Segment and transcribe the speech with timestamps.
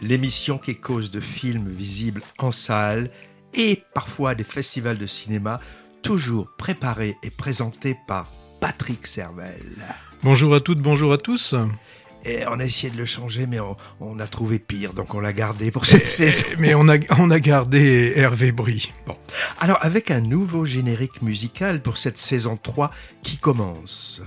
[0.00, 3.10] L'émission qui est cause de films visibles en salle
[3.54, 5.60] et parfois des festivals de cinéma,
[6.02, 8.30] toujours préparés et présentés par
[8.60, 9.96] Patrick Servel.
[10.22, 11.54] Bonjour à toutes, bonjour à tous.
[12.24, 15.20] Et on a essayé de le changer, mais on, on a trouvé pire, donc on
[15.20, 16.44] l'a gardé pour cette saison.
[16.58, 18.92] Mais on a, on a gardé Hervé Brie.
[19.06, 19.16] Bon.
[19.60, 22.90] Alors, avec un nouveau générique musical pour cette saison 3
[23.22, 24.20] qui commence.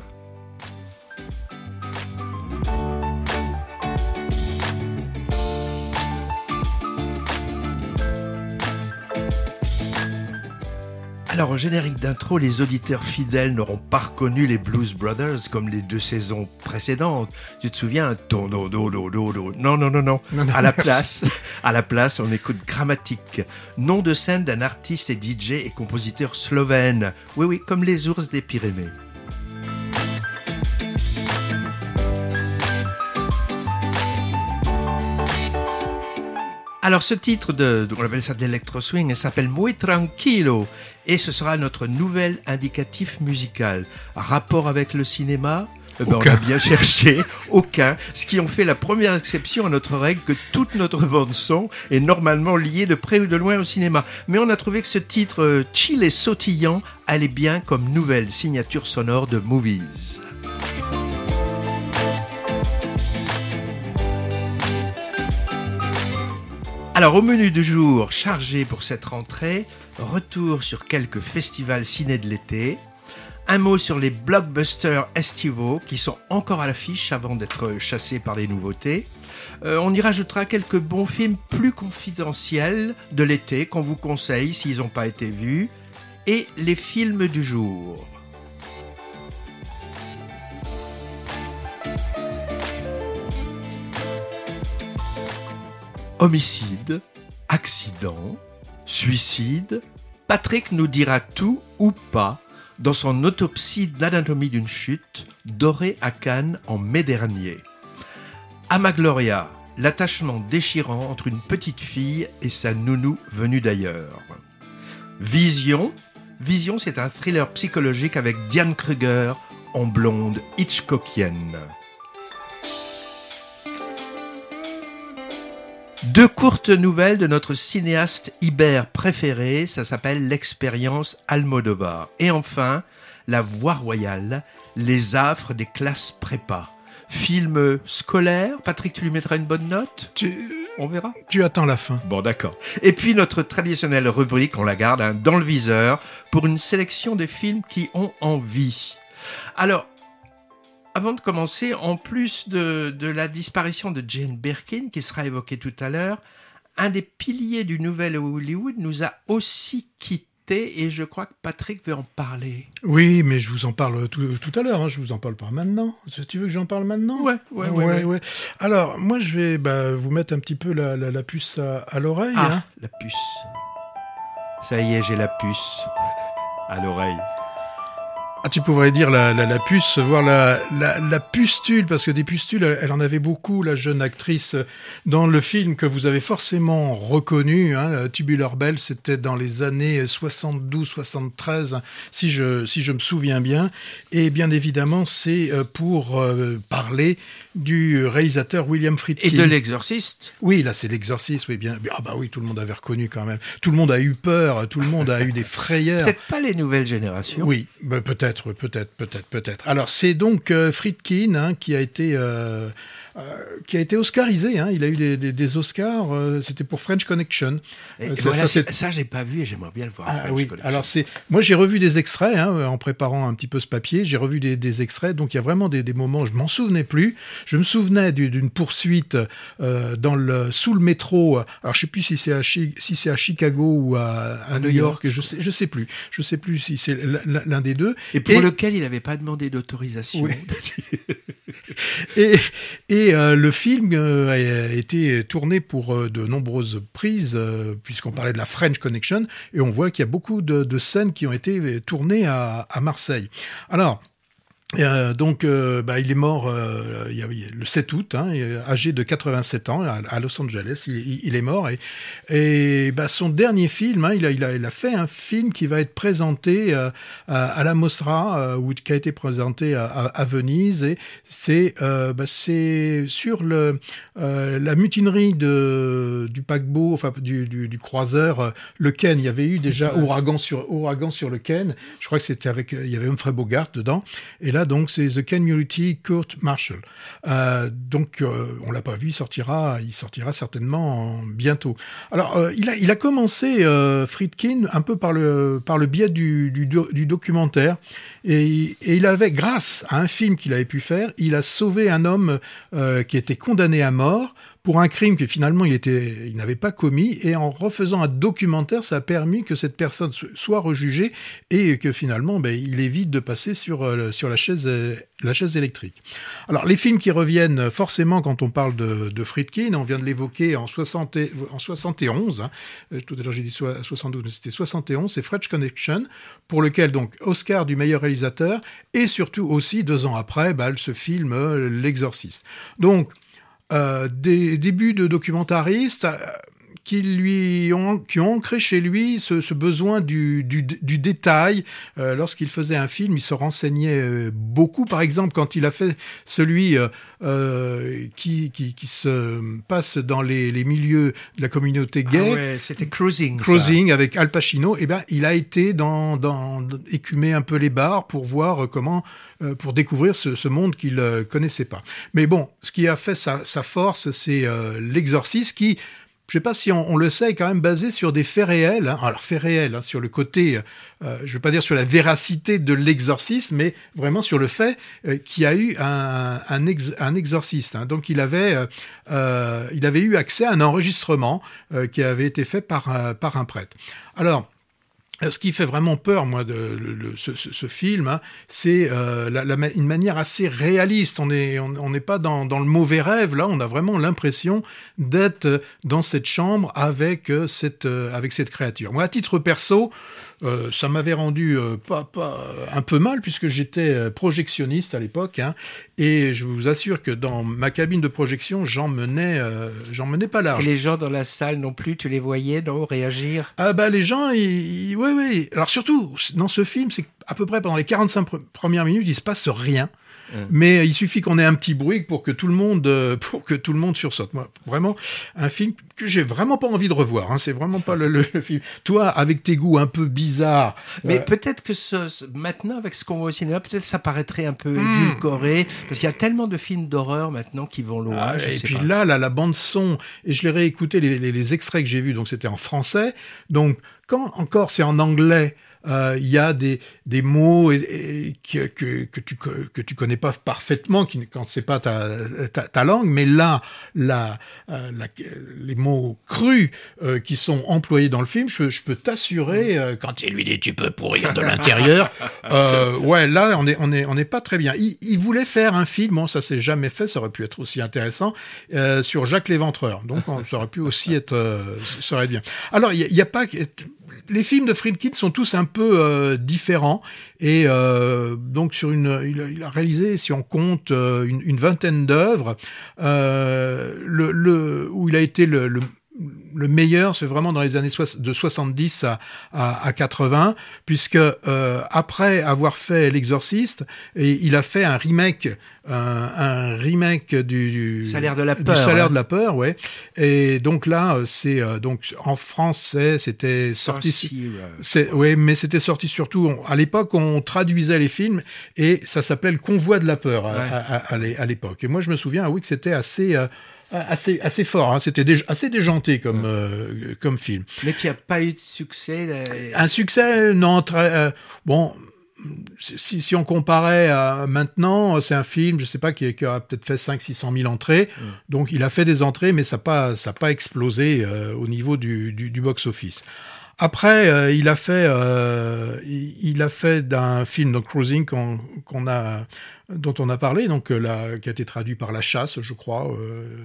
[11.34, 15.82] Alors, au générique d'intro, les auditeurs fidèles n'auront pas reconnu les Blues Brothers comme les
[15.82, 17.34] deux saisons précédentes.
[17.62, 18.18] Tu te souviens?
[18.30, 19.54] Do, do.
[19.58, 20.20] Non, non, non, non.
[20.34, 20.82] Non, non, à la merci.
[20.82, 21.26] place,
[21.64, 23.44] à la place, on écoute Grammatique,
[23.78, 27.14] nom de scène d'un artiste et DJ et compositeur slovène.
[27.38, 28.90] Oui, oui, comme les ours des Pyrénées.
[36.92, 40.68] Alors ce titre de, on appelle ça de l'électro swing, elle s'appelle Muy Tranquilo
[41.08, 43.86] et ce sera notre nouvel indicatif musical.
[44.14, 45.70] Rapport avec le cinéma
[46.02, 47.96] Eh ben, on a bien cherché, aucun.
[48.14, 51.70] Ce qui en fait la première exception à notre règle que toute notre bande son
[51.92, 54.04] est normalement liée de près ou de loin au cinéma.
[54.28, 58.30] Mais on a trouvé que ce titre euh, chill et sautillant allait bien comme nouvelle
[58.32, 60.20] signature sonore de Movies.
[67.02, 69.66] Alors au menu du jour, chargé pour cette rentrée,
[69.98, 72.78] retour sur quelques festivals ciné de l'été,
[73.48, 78.36] un mot sur les blockbusters estivaux qui sont encore à l'affiche avant d'être chassés par
[78.36, 79.08] les nouveautés.
[79.66, 84.78] Euh, on y rajoutera quelques bons films plus confidentiels de l'été qu'on vous conseille s'ils
[84.78, 85.72] n'ont pas été vus
[86.28, 88.11] et les films du jour.
[96.22, 97.02] Homicide,
[97.50, 98.38] accident,
[98.86, 99.82] suicide,
[100.28, 102.40] Patrick nous dira tout ou pas
[102.78, 107.58] dans son autopsie d'anatomie d'une chute, dorée à Cannes en mai dernier.
[108.70, 109.50] Amagloria,
[109.80, 114.22] l'attachement déchirant entre une petite fille et sa nounou venue d'ailleurs.
[115.20, 115.92] Vision,
[116.40, 119.34] Vision c'est un thriller psychologique avec Diane Kruger
[119.74, 121.58] en blonde Hitchcockienne.
[126.06, 132.10] Deux courtes nouvelles de notre cinéaste Iber préféré, ça s'appelle L'expérience Almodovar.
[132.18, 132.82] Et enfin,
[133.28, 134.44] La Voix Royale,
[134.76, 136.68] Les affres des classes prépa.
[137.08, 140.12] Film scolaire, Patrick, tu lui mettras une bonne note?
[140.16, 141.14] Tu, On verra.
[141.30, 142.00] tu attends la fin.
[142.06, 142.56] Bon, d'accord.
[142.82, 146.02] Et puis notre traditionnelle rubrique, on la garde hein, dans le viseur,
[146.32, 148.96] pour une sélection de films qui ont envie.
[149.56, 149.86] Alors,
[150.94, 155.58] avant de commencer, en plus de, de la disparition de Jane Birkin, qui sera évoquée
[155.58, 156.18] tout à l'heure,
[156.78, 160.28] un des piliers du nouvel Hollywood nous a aussi quittés
[160.84, 162.68] et je crois que Patrick veut en parler.
[162.84, 164.82] Oui, mais je vous en parle tout, tout à l'heure.
[164.82, 165.96] hein, Je vous en parle pas maintenant.
[166.28, 167.22] Tu veux que j'en parle maintenant?
[167.22, 168.20] Ouais, ouais, ouais, ouais.
[168.60, 171.80] Alors, moi, je vais bah, vous mettre un petit peu la, la, la puce à,
[171.90, 172.34] à l'oreille.
[172.36, 172.64] Ah, hein.
[172.82, 173.14] la puce.
[174.62, 175.80] Ça y est, j'ai la puce
[176.68, 177.18] à l'oreille.
[178.44, 182.64] Ah, tu pourrais dire la, la, la puce, voir la, pustule, parce que des pustules,
[182.64, 184.56] elle, elle en avait beaucoup, la jeune actrice,
[185.06, 187.76] dans le film que vous avez forcément reconnu.
[187.76, 191.82] Hein, Tubular Bell, c'était dans les années 72-73,
[192.12, 193.70] si je, si je me souviens bien.
[194.12, 197.20] Et bien évidemment, c'est euh, pour euh, parler
[197.54, 199.28] du réalisateur William Friedkin.
[199.28, 201.78] Et de l'exorciste Oui, là, c'est l'exorciste, oui, bien.
[201.92, 203.40] Ah bah oui, tout le monde avait reconnu quand même.
[203.62, 206.04] Tout le monde a eu peur, tout le monde a eu des frayeurs.
[206.04, 207.46] Peut-être pas les nouvelles générations.
[207.46, 209.68] Oui, bah, peut-être, peut-être, peut-être, peut-être.
[209.68, 212.70] Alors c'est donc euh, Friedkin hein, qui a été euh,
[213.18, 213.22] euh,
[213.68, 214.60] qui a été oscarisé.
[214.60, 214.70] Hein.
[214.72, 216.14] Il a eu des, Oscars.
[216.14, 217.58] euh, C'était pour French Connection.
[218.00, 220.08] Et, Euh, et ça- voilà, ça, j'ai pas vu et j'aimerais bien le voir.
[220.12, 220.48] Ah, oui.
[220.64, 224.06] Alors c'est moi j'ai revu des extraits hein, en préparant un petit peu ce papier.
[224.06, 225.16] J'ai revu des, des extraits.
[225.16, 226.26] Donc il y a vraiment des, des moments.
[226.26, 227.16] Je m'en souvenais plus.
[227.46, 229.18] Je me souvenais du- d'une poursuite
[229.60, 231.40] euh, dans le sous le métro.
[231.64, 234.04] Alors je sais plus si c'est à Chi- si c'est à Chicago ou à,
[234.48, 235.04] à New New York.
[235.04, 235.14] York.
[235.16, 235.88] Je sais je sais plus.
[236.12, 237.96] Je sais plus si c'est l'un l'un des deux.
[238.14, 240.22] Et pour Et- lequel il n'avait pas demandé d'autorisation.
[240.24, 240.32] Oui.
[242.18, 242.36] Et,
[242.90, 247.40] et euh, le film euh, a été tourné pour euh, de nombreuses prises,
[247.84, 250.78] puisqu'on parlait de la French Connection, et on voit qu'il y a beaucoup de, de
[250.78, 253.30] scènes qui ont été tournées à, à Marseille.
[253.70, 254.02] Alors,
[254.80, 258.32] Euh, donc, euh, bah, il est mort euh, il y a, le 7 août, hein,
[258.68, 260.86] âgé de 87 ans, à, Los Angeles.
[260.88, 261.70] Il, il, est mort.
[261.70, 261.78] Et,
[262.30, 265.52] et bah, son dernier film, hein, il, a, il, a, il, a, fait un film
[265.52, 266.94] qui va être présenté à,
[267.28, 270.84] à, la Mostra, ou qui a été présenté à, à Venise.
[270.84, 270.98] Et
[271.30, 273.80] c'est bah, sur le,
[274.16, 279.20] la mutinerie de, du paquebot, enfin du, du, du, croiseur, le Ken.
[279.20, 281.76] Il y avait eu déjà ouragan sur, ouragan sur le Ken.
[282.00, 284.04] Je crois que c'était avec, il y avait Humphrey Bogart dedans.
[284.40, 286.82] Et là, donc c'est The Community Court Marshall.
[287.28, 291.76] Euh, donc euh, on l'a pas vu, il sortira, il sortira certainement bientôt.
[292.12, 293.66] Alors euh, il a commencé
[294.08, 297.78] Friedkin un peu par le par le biais du, du, du documentaire
[298.24, 301.90] et, et, il avait grâce à un film qu'il avait pu faire, il a sauvé
[301.90, 302.40] un homme
[303.08, 307.36] qui était condamné à mort pour un crime que finalement il n'avait pas commis, et
[307.36, 311.14] en refaisant un documentaire, ça a permis que cette personne soit rejugée
[311.50, 315.34] et que finalement, ben, il évite de passer sur euh, sur la chaise euh, la
[315.34, 315.96] chaise électrique.
[316.48, 320.06] Alors les films qui reviennent forcément quand on parle de, de Friedkin, on vient de
[320.06, 321.18] l'évoquer en, 60,
[321.52, 322.52] en 71, hein,
[322.94, 326.06] euh, tout à l'heure j'ai dit 72, mais c'était 71, c'est French Connection,
[326.48, 328.62] pour lequel donc Oscar du meilleur réalisateur,
[328.94, 331.32] et surtout aussi deux ans après, bah, ce film
[331.82, 332.46] L'Exorciste.
[332.80, 333.12] Donc
[334.10, 336.18] des débuts de documentariste euh,
[336.84, 341.64] qui lui ont, qui ont ancré chez lui ce, besoin du, du, détail.
[341.98, 344.86] Euh, lorsqu'il faisait un film, il se renseignait beaucoup.
[344.86, 345.96] Par exemple, quand il a fait
[346.26, 346.78] celui
[348.16, 352.32] qui, qui, qui, se passe dans les, les, milieux de la communauté gay.
[352.32, 353.38] Ah ouais, c'était Cruising.
[353.38, 354.76] Cruising avec Al Pacino.
[354.80, 359.04] Eh ben, il a été dans, dans, écumer un peu les bars pour voir comment
[359.44, 361.82] euh, pour découvrir ce, monde qu'il ne euh, connaissait pas.
[362.14, 365.80] Mais bon, ce qui a fait sa, force, c'est euh, l'exorcisme qui,
[366.32, 368.48] je ne sais pas si on, le sait, est quand même basé sur des faits
[368.48, 368.88] réels.
[368.88, 368.98] Hein.
[369.04, 370.62] Alors, faits réels, hein, sur le côté,
[371.02, 374.78] je ne veux pas dire sur la véracité de l'exorcisme, mais vraiment sur le fait
[375.26, 377.76] qu'il y a eu un, exorciste.
[377.76, 377.86] Hein.
[377.86, 378.56] Donc, il avait,
[379.10, 381.42] il avait eu accès à un enregistrement
[381.92, 383.76] qui avait été fait par, par un prêtre.
[384.16, 384.50] Alors,
[385.30, 386.78] ce qui fait vraiment peur, moi, de,
[387.16, 389.30] ce, film, hein, c'est euh,
[389.76, 391.20] une manière assez réaliste.
[391.20, 393.36] On n'est pas dans, le mauvais rêve.
[393.36, 394.64] Là, on a vraiment l'impression
[394.98, 398.94] d'être dans cette chambre avec euh, cette, euh, avec cette créature.
[398.94, 399.92] Moi, à titre perso,
[400.44, 405.00] euh, ça m'avait rendu euh, pas, pas un peu mal puisque j'étais euh, projectionniste à
[405.00, 405.54] l'époque hein,
[406.00, 409.40] et je vous assure que dans ma cabine de projection j'en menais
[409.92, 410.66] j'en menais pas large.
[410.66, 413.54] Et les gens dans la salle non plus, tu les voyais réagir?
[413.58, 415.50] Ah bah les gens, oui oui.
[415.54, 419.16] Alors surtout dans ce film, c'est à peu près pendant les 45 premières minutes, il
[419.16, 419.90] se passe rien.
[420.32, 420.38] Mm.
[420.50, 423.44] Mais il suffit qu'on ait un petit bruit pour que tout le monde, euh, pour
[423.44, 424.34] que tout le monde sursaute.
[424.34, 424.96] Moi, vraiment,
[425.36, 427.32] un film que j'ai vraiment pas envie de revoir.
[427.32, 427.38] Hein.
[427.38, 428.62] C'est vraiment pas le, film.
[428.84, 430.76] Toi, avec tes goûts un peu bizarres.
[431.04, 434.46] Mais euh, peut-être que ce, maintenant, avec ce qu'on voit au cinéma, peut-être ça paraîtrait
[434.46, 435.04] un peu mm.
[435.04, 438.18] édulcoré, parce qu'il y a tellement de films d'horreur maintenant qui vont loin.
[438.20, 441.54] Ah, et puis là, là, la bande son, et je l'ai réécouté les, les, les
[441.54, 443.14] extraits que j'ai vus, donc c'était en français.
[443.50, 445.56] Donc quand encore c'est en anglais.
[445.88, 450.18] Euh, il y a des, des mots et, que, que, que, tu que tu connais
[450.18, 452.08] pas parfaitement qui, quand c'est pas ta,
[452.54, 453.62] ta, ta, langue, mais là,
[453.96, 454.38] la,
[454.70, 455.08] euh, la
[455.60, 456.70] les mots crus
[457.02, 460.60] euh, qui sont employés dans le film, je, je peux t'assurer quand il lui dit
[460.60, 462.12] tu peux pourrir de l'intérieur,
[463.02, 464.74] ouais, là on est on est on est pas très bien.
[464.78, 467.60] Il, il voulait faire un film, bon ça s'est jamais fait, ça aurait pu être
[467.60, 468.34] aussi intéressant
[469.02, 471.36] sur Jacques Léventreur, donc ça aurait pu aussi être,
[471.84, 472.42] ça serait bien.
[472.72, 473.46] Alors il y, a pas
[474.30, 477.02] les films de Friedkin sont tous un peu euh, différents.
[477.40, 482.56] Et euh, donc sur une, il a, réalisé, si on compte, euh, une, vingtaine d'œuvres,
[482.98, 485.82] le, le, où il a été le, le
[486.56, 489.20] le meilleur, c'est vraiment dans les années de 70 à,
[489.54, 490.56] à, à 80,
[490.86, 495.50] puisque euh, après avoir fait L'Exorciste, il a fait un remake,
[495.88, 499.76] un, un remake du, salaire de la peur, du salaire de la peur, ouais.
[500.16, 506.08] Et donc là, c'est euh, donc en français, c'était sorti, c'est ouais, mais c'était sorti
[506.08, 508.42] surtout à l'époque, on traduisait les films
[508.78, 511.84] et ça s'appelait le convoi de la peur à, à, l'époque.
[511.84, 513.48] Et moi, je me souviens, oui, que c'était assez euh,
[513.92, 514.94] assez assez fort.
[514.94, 515.00] Hein.
[515.00, 517.64] C'était assez déjanté comme euh, comme film.
[517.84, 519.44] Mais qui a pas eu de succès.
[519.76, 521.32] Un succès non très euh,
[521.66, 521.94] bon.
[522.80, 526.60] Si, si on comparait à maintenant, c'est un film, je sais pas, qui, qui a
[526.60, 528.10] peut-être fait 5 600 000 entrées.
[528.50, 531.68] Donc il a fait des entrées, mais ça n'a pas ça pas explosé euh, au
[531.68, 533.26] niveau du, du, du box office.
[533.78, 535.08] Après, il a fait,
[536.06, 539.48] il, a fait d'un film de Cruising qu'on a
[539.96, 543.16] dont on a parlé, donc là, qui a été traduit par La Chasse, je crois.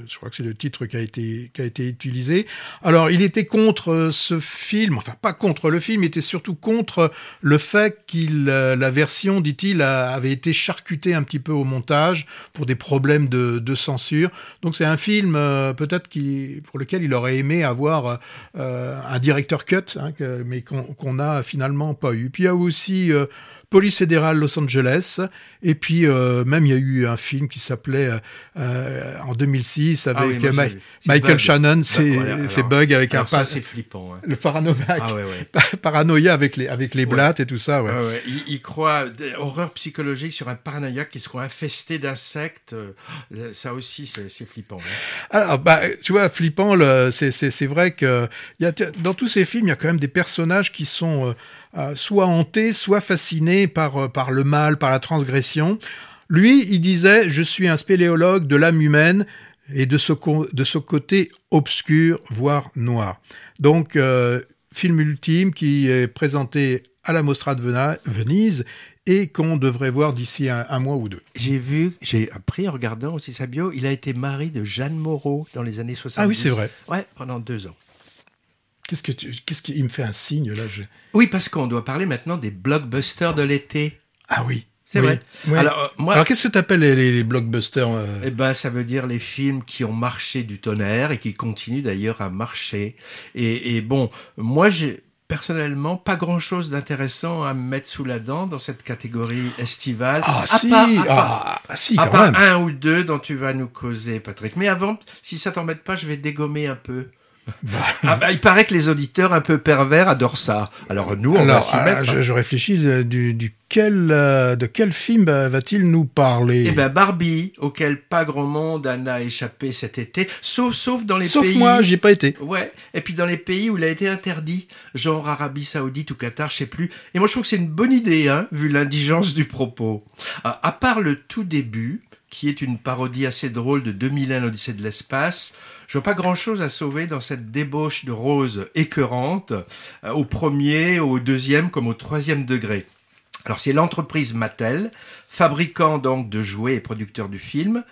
[0.07, 2.47] je crois que c'est le titre qui a été qui a été utilisé.
[2.83, 7.13] Alors, il était contre ce film, enfin pas contre le film, il était surtout contre
[7.41, 12.67] le fait qu'il la version, dit-il, avait été charcutée un petit peu au montage pour
[12.67, 14.31] des problèmes de, de censure.
[14.63, 15.33] Donc c'est un film
[15.77, 18.21] peut-être qui pour lequel il aurait aimé avoir
[18.55, 20.13] un directeur cut, hein,
[20.45, 22.31] mais qu'on n'a finalement pas eu.
[22.31, 23.27] Puis il y a aussi euh,
[23.71, 25.21] Police fédérale Los Angeles.
[25.63, 28.11] Et puis euh, même il y a eu un film qui s'appelait
[28.57, 30.67] euh, en 2006 Ah avec oui, Ma-
[31.07, 31.39] Michael Bug.
[31.39, 34.15] Shannon, c'est voilà, alors- c'est Bug avec un ça, pas- c'est flippant.
[34.25, 35.49] le paranoïa, Ah ouais, ouais.
[35.83, 37.83] paranoïa avec les avec les blattes et tout ça.
[37.83, 37.91] Ouais.
[37.93, 38.23] Ouais.
[38.27, 39.07] Il, il croit
[39.39, 42.75] horreur psychologique sur un paranoïaque qui sera infesté d'insectes.
[42.75, 42.93] euh,
[43.53, 44.79] Ça aussi, c'est c'est flippant.
[45.31, 46.75] Alors, bah, tu vois, flippant,
[47.11, 48.29] c'est, c'est, c'est vrai que
[48.61, 50.87] il y a, dans tous ces films, il y a quand même des personnages qui
[50.87, 51.35] sont
[51.77, 55.79] euh, soit hantés, soit fascinés par, euh, par le mal, par la transgression.
[56.29, 59.27] Lui, il disait, je suis un spéléologue de l'âme humaine
[59.73, 60.13] et de ce,
[60.53, 63.21] de ce côté obscur, voire noir.
[63.59, 64.41] Donc, euh,
[64.73, 67.63] film ultime qui est présenté à la Mostra de
[68.05, 68.65] Venise
[69.07, 71.23] et qu'on devrait voir d'ici un, un mois ou deux.
[71.37, 74.97] J'ai vu, j'ai appris en regardant aussi sa bio, il a été mari de Jeanne
[74.97, 76.25] Moreau dans les années 70.
[76.25, 76.71] Ah oui, c'est vrai.
[76.89, 77.77] Ouais, pendant deux ans.
[78.89, 80.83] Qu'est-ce que tu, qu'est-ce qu'il me fait un signe là je...
[81.13, 83.99] Oui, parce qu'on doit parler maintenant des blockbusters de l'été.
[84.29, 84.67] Ah oui.
[84.85, 85.07] C'est Oui.
[85.47, 85.59] vrai.
[85.59, 88.55] Alors, euh, moi, Alors, qu'est-ce que tu appelles les, les- les blockbusters euh Eh ben,
[88.55, 92.31] ça veut dire les films qui ont marché du tonnerre et qui continuent d'ailleurs à
[92.31, 92.95] marcher.
[93.35, 98.47] Et, et bon, moi, j'ai personnellement pas grand-chose d'intéressant à me mettre sous la dent
[98.47, 100.23] dans cette catégorie estivale.
[100.25, 102.37] Ah à si, part- à part- ah, ah, si, à quand part même.
[102.37, 104.55] un ou deux dont tu vas nous causer, Patrick.
[104.55, 107.09] Mais avant, si ça t'embête pas, je vais dégommer un peu.
[108.03, 110.71] Ah bah, il paraît que les auditeurs un peu pervers adorent ça.
[110.89, 112.05] Alors nous, on va Alors, s'y ah, mettre.
[112.05, 116.65] je, je réfléchis euh, du, du quel, euh, de quel film euh, va-t-il nous parler?
[116.69, 121.19] Eh ben Barbie, auquel pas grand monde en a échappé cet été, sauf sauf dans
[121.19, 121.57] les Sauf pays.
[121.59, 122.37] moi, j'y ai pas été.
[122.41, 126.15] Ouais, et puis dans les pays où il a été interdit, genre Arabie Saoudite ou
[126.15, 126.91] Qatar, je sais plus.
[127.15, 130.05] Et moi je trouve que c'est une bonne idée, hein, vu l'indigence du propos.
[130.45, 132.03] À, à part le tout début,
[132.37, 135.55] qui est une parodie assez drôle de 2001 l'Odyssée de l'espace,
[135.87, 139.55] je vois pas grand chose à sauver dans cette débauche de rose écœurante,
[140.05, 142.85] euh, au premier, au deuxième comme au troisième degré.
[143.47, 144.91] Alors c'est l'entreprise Mattel,
[145.31, 147.85] fabricant donc de jouets et producteur du film.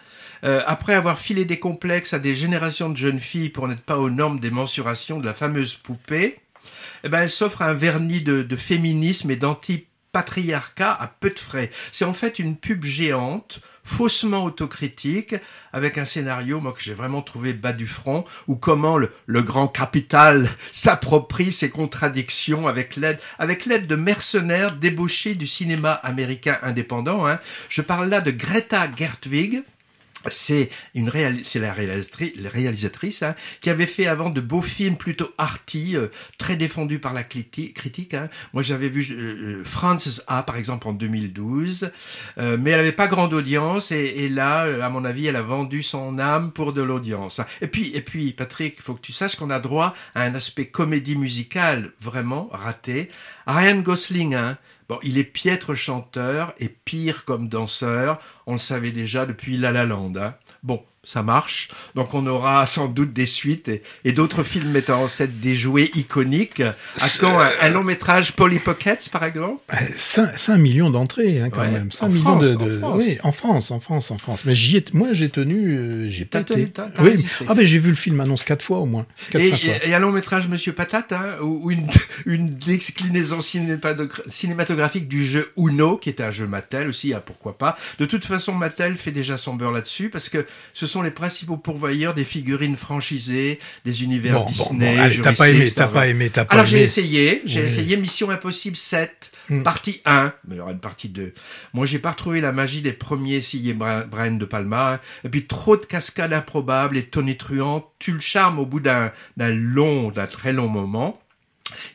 [0.44, 3.96] Euh, après avoir filé des complexes à des générations de jeunes filles pour n'être pas
[3.96, 6.38] aux normes des mensurations de la fameuse poupée,
[7.02, 9.36] eh ben elle s'offre un vernis de, de féminisme et
[10.14, 11.70] d'anti-patriarcat à peu de frais.
[11.92, 15.34] C'est en fait une pub géante, faussement autocritique,
[15.72, 19.42] avec un scénario moi que j'ai vraiment trouvé bas du front, où comment le, le
[19.42, 26.58] grand capital s'approprie ses contradictions avec l'aide avec l'aide de mercenaires débauchés du cinéma américain
[26.62, 27.26] indépendant.
[27.26, 27.38] Hein.
[27.68, 29.62] Je parle là de Greta Gerwig,
[30.28, 31.10] c'est une
[31.42, 36.56] c'est la réalisatrice, hein, qui avait fait avant de beaux films plutôt arty, euh, très
[36.56, 38.14] défendus par la critique.
[38.14, 38.28] Hein.
[38.52, 41.90] Moi, j'avais vu euh, euh, Frances A par exemple en 2012,
[42.38, 45.42] euh, mais elle avait pas grande audience et, là, euh, à mon avis, elle a
[45.42, 47.40] vendu son âme pour de l'audience.
[47.40, 47.46] hein.
[47.60, 50.66] Et puis, et puis, Patrick, faut que tu saches qu'on a droit à un aspect
[50.66, 53.10] comédie musicale vraiment raté.
[53.46, 58.20] Ryan Gosling, hein, Bon, il est piètre chanteur et pire comme danseur.
[58.46, 59.84] On le savait déjà depuis La La.
[59.84, 60.34] Hein.
[60.62, 61.68] Bon, ça marche.
[61.94, 65.54] Donc on aura sans doute des suites et, et d'autres films mettant en scène des
[65.54, 66.60] jouets iconiques.
[66.60, 66.72] À
[67.20, 69.62] quand un, un long métrage Polly Pockets, par exemple?
[69.96, 71.90] 5, millions d'entrées, hein, quand Ouais, même.
[71.90, 73.02] 5 en millions France, de, en France.
[73.04, 74.44] Oui, en France, en France, en France.
[74.44, 76.82] Mais j'y ai, moi, j'ai tenu, euh, j'ai pas tenu, été.
[77.00, 77.24] oui.
[77.48, 79.06] Ah ben, j'ai vu le film annonce quatre fois au moins.
[79.30, 79.74] Quatre, et, fois.
[79.94, 81.86] un long métrage Monsieur Patate, hein, ou une,
[82.26, 87.58] une déclinaison cinématogra- cinématographique du jeu Uno, qui est un jeu Mattel aussi, ah, pourquoi
[87.58, 87.76] pas.
[87.98, 91.56] De toute façon, Mattel fait déjà son beurre là-dessus, parce que ce sont les principaux
[91.56, 94.96] pourvoyeurs des figurines franchisées, des univers Bon, bon, Disney.
[94.96, 97.66] bon, allez, t'as pas aimé, t'as pas aimé, t'as pas Alors j'ai essayé, j'ai Oui.
[97.66, 99.62] essayé Mission Impossible 7, Hmm.
[99.62, 101.34] partie 1, mais il y aura une partie 2.
[101.74, 103.42] Moi j'ai pas retrouvé la magie des premiers
[104.10, 105.00] Brian de Palma, hein.
[105.22, 110.10] et puis trop de cascades improbables et tonitruantes, tu le charme au bout d'un long,
[110.10, 111.20] d'un très long moment.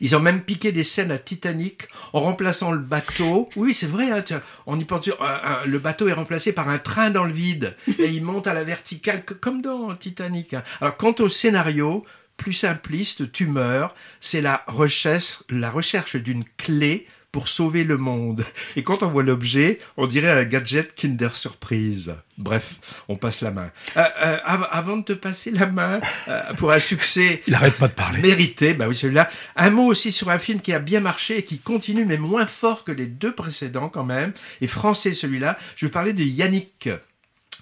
[0.00, 3.48] Ils ont même piqué des scènes à Titanic en remplaçant le bateau.
[3.56, 4.24] Oui, c'est vrai, hein,
[4.66, 5.06] on y pense.
[5.08, 8.46] euh, euh, le bateau est remplacé par un train dans le vide et il monte
[8.46, 10.54] à la verticale comme dans Titanic.
[10.54, 10.62] hein.
[10.80, 12.04] Alors, quant au scénario,
[12.36, 13.94] plus simpliste, tu meurs.
[14.20, 18.44] C'est la recherche, la recherche d'une clé pour sauver le monde.
[18.76, 22.14] Et quand on voit l'objet, on dirait un gadget Kinder Surprise.
[22.38, 23.70] Bref, on passe la main.
[23.96, 27.88] Euh, euh, avant de te passer la main euh, pour un succès, il arrête pas
[27.88, 28.20] de parler.
[28.20, 29.30] Mérité, bah oui celui-là.
[29.56, 32.46] Un mot aussi sur un film qui a bien marché et qui continue, mais moins
[32.46, 34.32] fort que les deux précédents quand même.
[34.60, 35.58] Et français celui-là.
[35.76, 36.88] Je vais parler de Yannick,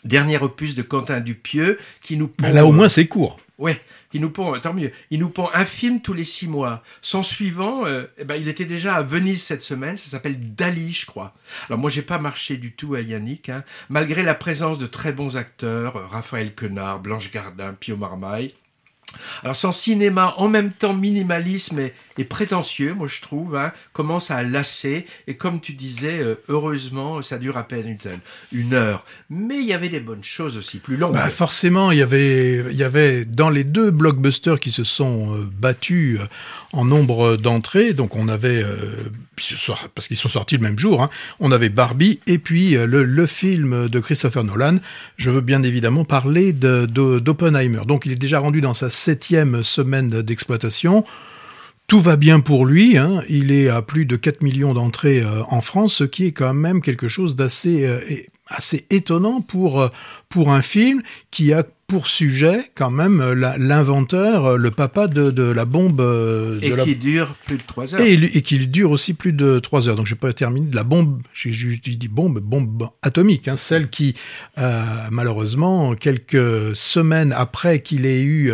[0.04, 2.28] dernier opus de Quentin Dupieux, qui nous.
[2.28, 3.38] Pond, là au moins c'est court.
[3.58, 3.80] Ouais,
[4.12, 6.82] il nous pond, tant mieux, il nous pond un film tous les six mois.
[7.02, 10.92] Son suivant, euh, eh ben, il était déjà à Venise cette semaine, ça s'appelle Dali,
[10.92, 11.34] je crois.
[11.68, 15.12] Alors moi, j'ai pas marché du tout à Yannick, hein, malgré la présence de très
[15.12, 18.54] bons acteurs, euh, Raphaël Quenard, Blanche Gardin, Pio Marmaille.
[19.42, 21.94] Alors son cinéma en même temps minimalisme et,
[22.24, 25.06] prétentieux, moi je trouve, hein, commence à lasser.
[25.26, 27.96] Et comme tu disais, euh, heureusement, ça dure à peine
[28.52, 29.04] une, heure.
[29.30, 31.14] Mais il y avait des bonnes choses aussi, plus longues.
[31.14, 35.34] Bah forcément, il y avait, il y avait dans les deux blockbusters qui se sont
[35.34, 36.24] euh, battus euh,
[36.72, 37.92] en nombre d'entrées.
[37.92, 38.64] Donc on avait,
[39.94, 41.10] parce qu'ils sont sortis le même jour, hein,
[41.40, 44.78] on avait Barbie et puis le, le, film de Christopher Nolan.
[45.16, 47.82] Je veux bien évidemment parler d'Oppenheimer.
[47.86, 51.04] Donc il est déjà rendu dans sa septième semaine d'exploitation.
[51.88, 53.22] Tout va bien pour lui, hein.
[53.30, 56.52] il est à plus de 4 millions d'entrées euh, en France, ce qui est quand
[56.52, 58.00] même quelque chose d'assez euh,
[58.46, 59.88] assez étonnant pour, euh,
[60.28, 65.30] pour un film qui a pour sujet quand même euh, l'inventeur, euh, le papa de,
[65.30, 65.96] de la bombe.
[65.96, 68.00] De et qui dure plus de trois heures.
[68.02, 69.96] Et, et qui dure aussi plus de trois heures.
[69.96, 74.14] Donc je pas terminer de la bombe, j'ai dit bombe, bombe atomique, hein, celle qui
[74.58, 78.52] euh, malheureusement quelques semaines après qu'il ait eu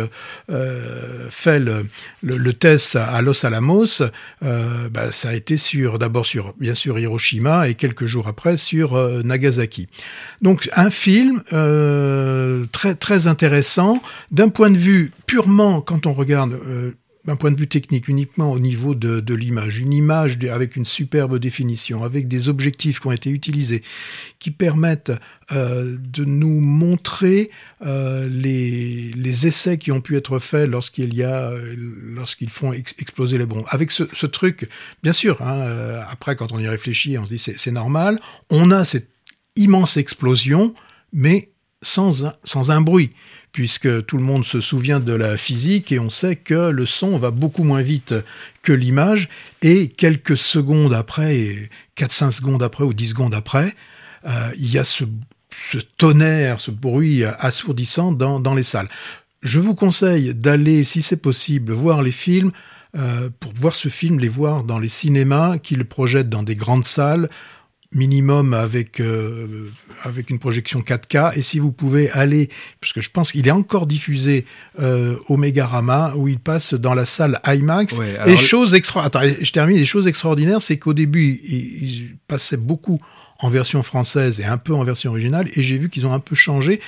[0.49, 1.87] euh, fait le,
[2.23, 4.01] le, test à Los Alamos,
[4.43, 8.57] euh, bah, ça a été sur d'abord sur bien sûr Hiroshima et quelques jours après
[8.57, 9.87] sur Nagasaki.
[10.41, 11.41] Donc un film
[12.71, 14.01] très très intéressant
[14.31, 16.91] d'un point de vue purement, quand on regarde euh,
[17.25, 21.39] d'un point de vue technique, uniquement au niveau de, l'image, une image avec une superbe
[21.39, 23.81] définition, avec des objectifs qui ont été utilisés,
[24.37, 25.11] qui permettent
[25.51, 27.49] euh, de nous montrer
[27.83, 33.39] euh, les, les, essais qui ont pu être faits lorsqu'il y a, lorsqu'ils font exploser
[33.39, 33.65] les bombes.
[33.69, 34.69] Avec ce, truc,
[35.01, 38.19] bien sûr, hein, après quand on y réfléchit, on se dit c'est normal,
[38.51, 39.09] on a cette
[39.55, 40.75] immense explosion,
[41.11, 41.49] mais
[41.85, 43.11] sans un bruit
[43.55, 47.17] puisque tout le monde se souvient de la physique et on sait que le son
[47.17, 48.13] va beaucoup moins vite
[48.63, 49.29] que l'image,
[49.61, 53.73] et quelques secondes après, 4-5 secondes après ou 10 secondes après,
[54.25, 55.05] euh, il y a ce,
[55.95, 58.89] tonnerre, ce bruit assourdissant dans, les salles.
[59.41, 62.51] Je vous conseille d'aller, si c'est possible, voir les films.
[62.97, 66.85] Euh, pour voir ce film, les voir dans les cinémas, qu'ils projettent dans des grandes
[66.85, 67.29] salles,
[67.95, 69.71] minimum avec euh,
[70.03, 72.49] avec une projection 4K et si vous pouvez aller
[72.81, 74.45] parce que je pense qu'il est encore diffusé
[74.79, 77.99] euh, au Megarama où il passe dans la salle IMAX.
[78.27, 82.57] Et choses extra attends je termine les choses extraordinaires c'est qu'au début il, il, passait
[82.57, 82.99] beaucoup
[83.39, 86.19] en version française et un peu en version originale et j'ai vu qu'ils ont un
[86.19, 86.81] peu changé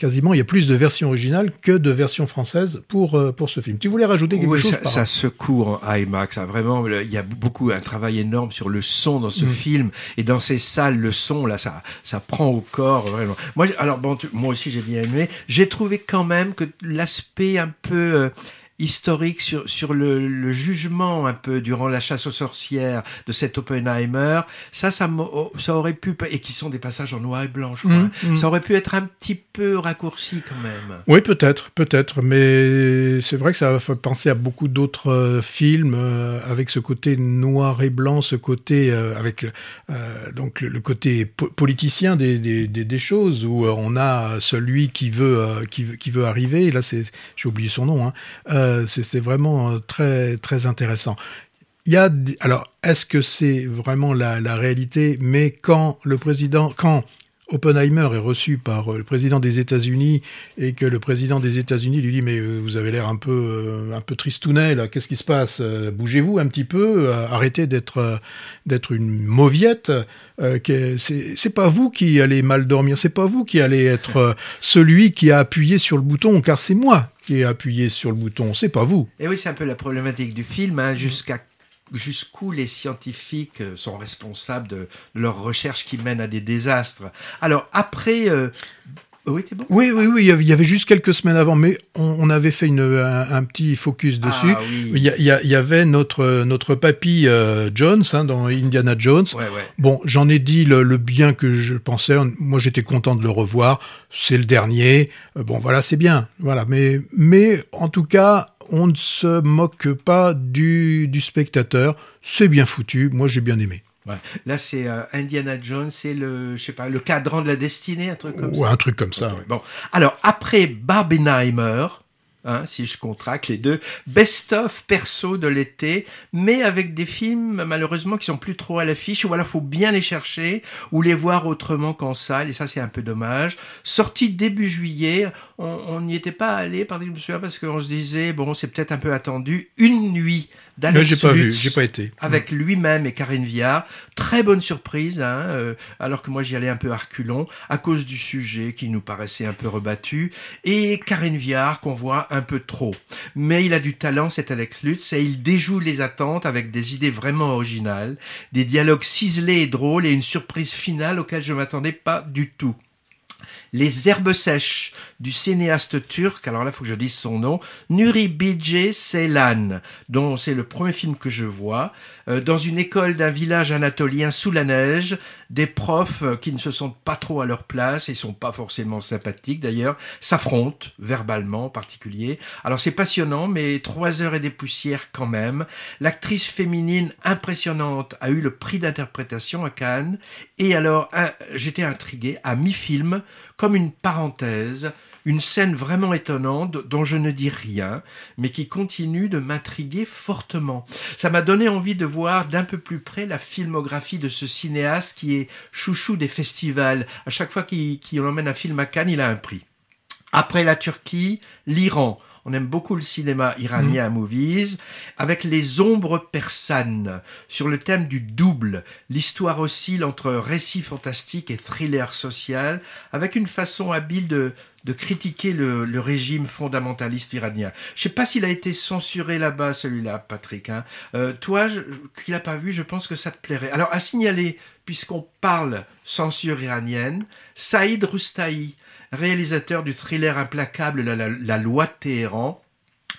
[0.00, 3.50] quasiment, il y a plus de versions originales que de versions françaises pour, euh, pour
[3.50, 3.76] ce film.
[3.76, 6.38] Tu voulais rajouter quelque chose ça, ça secoue en IMAX.
[6.38, 9.50] Hein, vraiment, il y a beaucoup, un travail énorme sur le son dans ce mm.
[9.50, 9.90] film.
[10.16, 13.36] Et dans ces salles, le son, là, ça, ça prend au corps, vraiment.
[13.56, 15.28] Moi, alors, bon, moi aussi, j'ai bien aimé.
[15.48, 17.94] J'ai trouvé quand même que l'aspect un peu...
[17.94, 18.28] Euh,
[18.80, 23.58] historique sur, sur le, le, jugement un peu durant la chasse aux sorcières de cet
[23.58, 24.40] Oppenheimer,
[24.72, 27.74] ça, ça, oh, ça aurait pu, et qui sont des passages en noir et blanc,
[27.76, 28.36] je crois, mmh, mmh.
[28.36, 31.00] ça aurait pu être un petit peu raccourci quand même.
[31.06, 35.94] Oui, peut-être, peut-être, mais c'est vrai que ça fait penser à beaucoup d'autres euh, films
[35.96, 39.46] euh, avec ce côté noir et blanc, ce côté, euh, avec
[40.34, 45.84] donc le, côté politicien des, des, des, choses, où on a celui qui veut, qui,
[45.98, 47.04] qui veut arriver, et là, c'est,
[47.36, 48.12] j'ai oublié son nom, hein,
[48.70, 51.16] euh, c'est vraiment euh, très très intéressant.
[51.86, 55.18] Il y a alors est-ce que c'est vraiment la, réalité?
[55.20, 57.04] Mais quand le président, quand
[57.50, 60.22] Oppenheimer est reçu par euh, le président des États-Unis
[60.58, 64.00] et que le président des États-Unis lui dit mais vous avez l'air un peu un
[64.00, 65.60] peu tristounet là, qu'est-ce qui se passe?
[65.60, 68.20] Bougez-vous un petit peu, arrêtez d'être
[68.66, 69.92] d'être une mauviette.
[70.38, 75.30] c'est pas vous qui allez mal dormir, c'est pas vous qui allez être celui qui
[75.30, 78.68] a appuyé sur le bouton, car c'est moi qui est appuyé sur le bouton, c'est
[78.68, 79.08] pas vous.
[79.18, 81.38] Et oui, c'est un peu la problématique du film, hein, jusqu'à
[81.92, 87.04] jusqu'où les scientifiques euh, sont responsables de leurs recherches qui mènent à des désastres.
[87.40, 88.48] Alors après euh,
[89.26, 89.64] oui, bon?
[89.68, 92.80] oui, oui, oui, il y avait juste quelques semaines avant, mais on, avait fait une,
[92.80, 94.56] un, petit focus ah dessus.
[94.94, 99.26] il, y avait notre, notre papy euh, Jones hein, dans Indiana Jones.
[99.78, 102.16] Bon, j'en ai dit le, bien que je pensais.
[102.38, 103.80] Moi, j'étais content de le revoir.
[104.10, 105.10] C'est le dernier.
[105.36, 106.28] Euh, bon, voilà, c'est bien.
[106.38, 111.96] Voilà, mais, mais en tout cas, on ne se moque pas du, du spectateur.
[112.22, 113.10] C'est bien foutu.
[113.12, 113.82] Moi, j'ai bien aimé.
[114.06, 114.16] Ouais.
[114.46, 118.08] Là, c'est euh, Indiana Jones, c'est le, je sais pas, le cadran de la destinée,
[118.10, 118.70] un truc comme Ou ça.
[118.70, 119.28] un truc comme ça.
[119.28, 119.44] Ouais.
[119.46, 119.60] Bon,
[119.92, 121.86] alors après Barbenheimer,
[122.44, 128.16] hein, si je contracte les deux, best-of perso de l'été, mais avec des films malheureusement
[128.16, 131.46] qui sont plus trop à l'affiche, ou alors faut bien les chercher, ou les voir
[131.46, 133.56] autrement qu'en salle, et ça c'est un peu dommage.
[133.82, 138.54] Sorti début juillet, on n'y était pas allé, par exemple, parce qu'on se disait, bon,
[138.54, 140.48] c'est peut-être un peu attendu, Une nuit
[140.80, 142.12] d'Alex j'ai pas vu, j'ai pas été.
[142.18, 143.86] avec lui-même et Karine Viard.
[144.16, 147.78] Très bonne surprise, hein, euh, alors que moi j'y allais un peu à reculons, à
[147.78, 150.32] cause du sujet qui nous paraissait un peu rebattu,
[150.64, 152.94] et Karine Viard qu'on voit un peu trop.
[153.34, 156.94] Mais il a du talent, cet Alex Lutz, et il déjoue les attentes avec des
[156.94, 158.16] idées vraiment originales,
[158.52, 162.74] des dialogues ciselés et drôles, et une surprise finale auquel je m'attendais pas du tout.
[163.72, 168.28] Les herbes sèches du cinéaste turc, alors là, faut que je dise son nom, Nuri
[168.28, 171.92] Bilge Ceylan, dont c'est le premier film que je vois,
[172.26, 175.18] dans une école d'un village anatolien sous la neige,
[175.50, 178.52] des profs euh, qui ne se sentent pas trop à leur place et sont pas
[178.52, 182.38] forcément sympathiques d'ailleurs, s'affrontent, verbalement en particulier.
[182.64, 185.66] Alors c'est passionnant, mais trois heures et des poussières quand même.
[186.00, 190.18] L'actrice féminine impressionnante a eu le prix d'interprétation à Cannes,
[190.58, 191.10] et alors
[191.54, 193.22] j'étais intrigué à mi-film,
[193.56, 194.92] comme une parenthèse,
[195.24, 198.02] une scène vraiment étonnante dont je ne dis rien,
[198.38, 200.84] mais qui continue de m'intriguer fortement.
[201.16, 205.18] Ça m'a donné envie de voir d'un peu plus près la filmographie de ce cinéaste
[205.18, 207.06] qui est chouchou des festivals.
[207.26, 209.64] À chaque fois qu'il emmène un film à Cannes, il a un prix.
[210.32, 212.16] Après la Turquie, l'Iran.
[212.46, 214.78] On aime beaucoup le cinéma iranien à Movies,
[215.18, 218.82] avec les ombres persanes, sur le thème du double.
[219.10, 222.80] L'histoire oscille entre récit fantastique et thriller social,
[223.12, 227.72] avec une façon habile de, de critiquer le, régime fondamentaliste iranien.
[227.94, 230.70] Je sais pas s'il a été censuré là-bas, celui-là, Patrick.
[230.70, 230.84] Hein.
[231.14, 231.68] Euh, toi,
[232.24, 233.70] qui l'as pas vu, je pense que ça te plairait.
[233.70, 238.76] Alors, à signaler, puisqu'on parle censure iranienne, Saïd Roustahi,
[239.12, 242.62] réalisateur du thriller implacable La, la- La loi de Téhéran,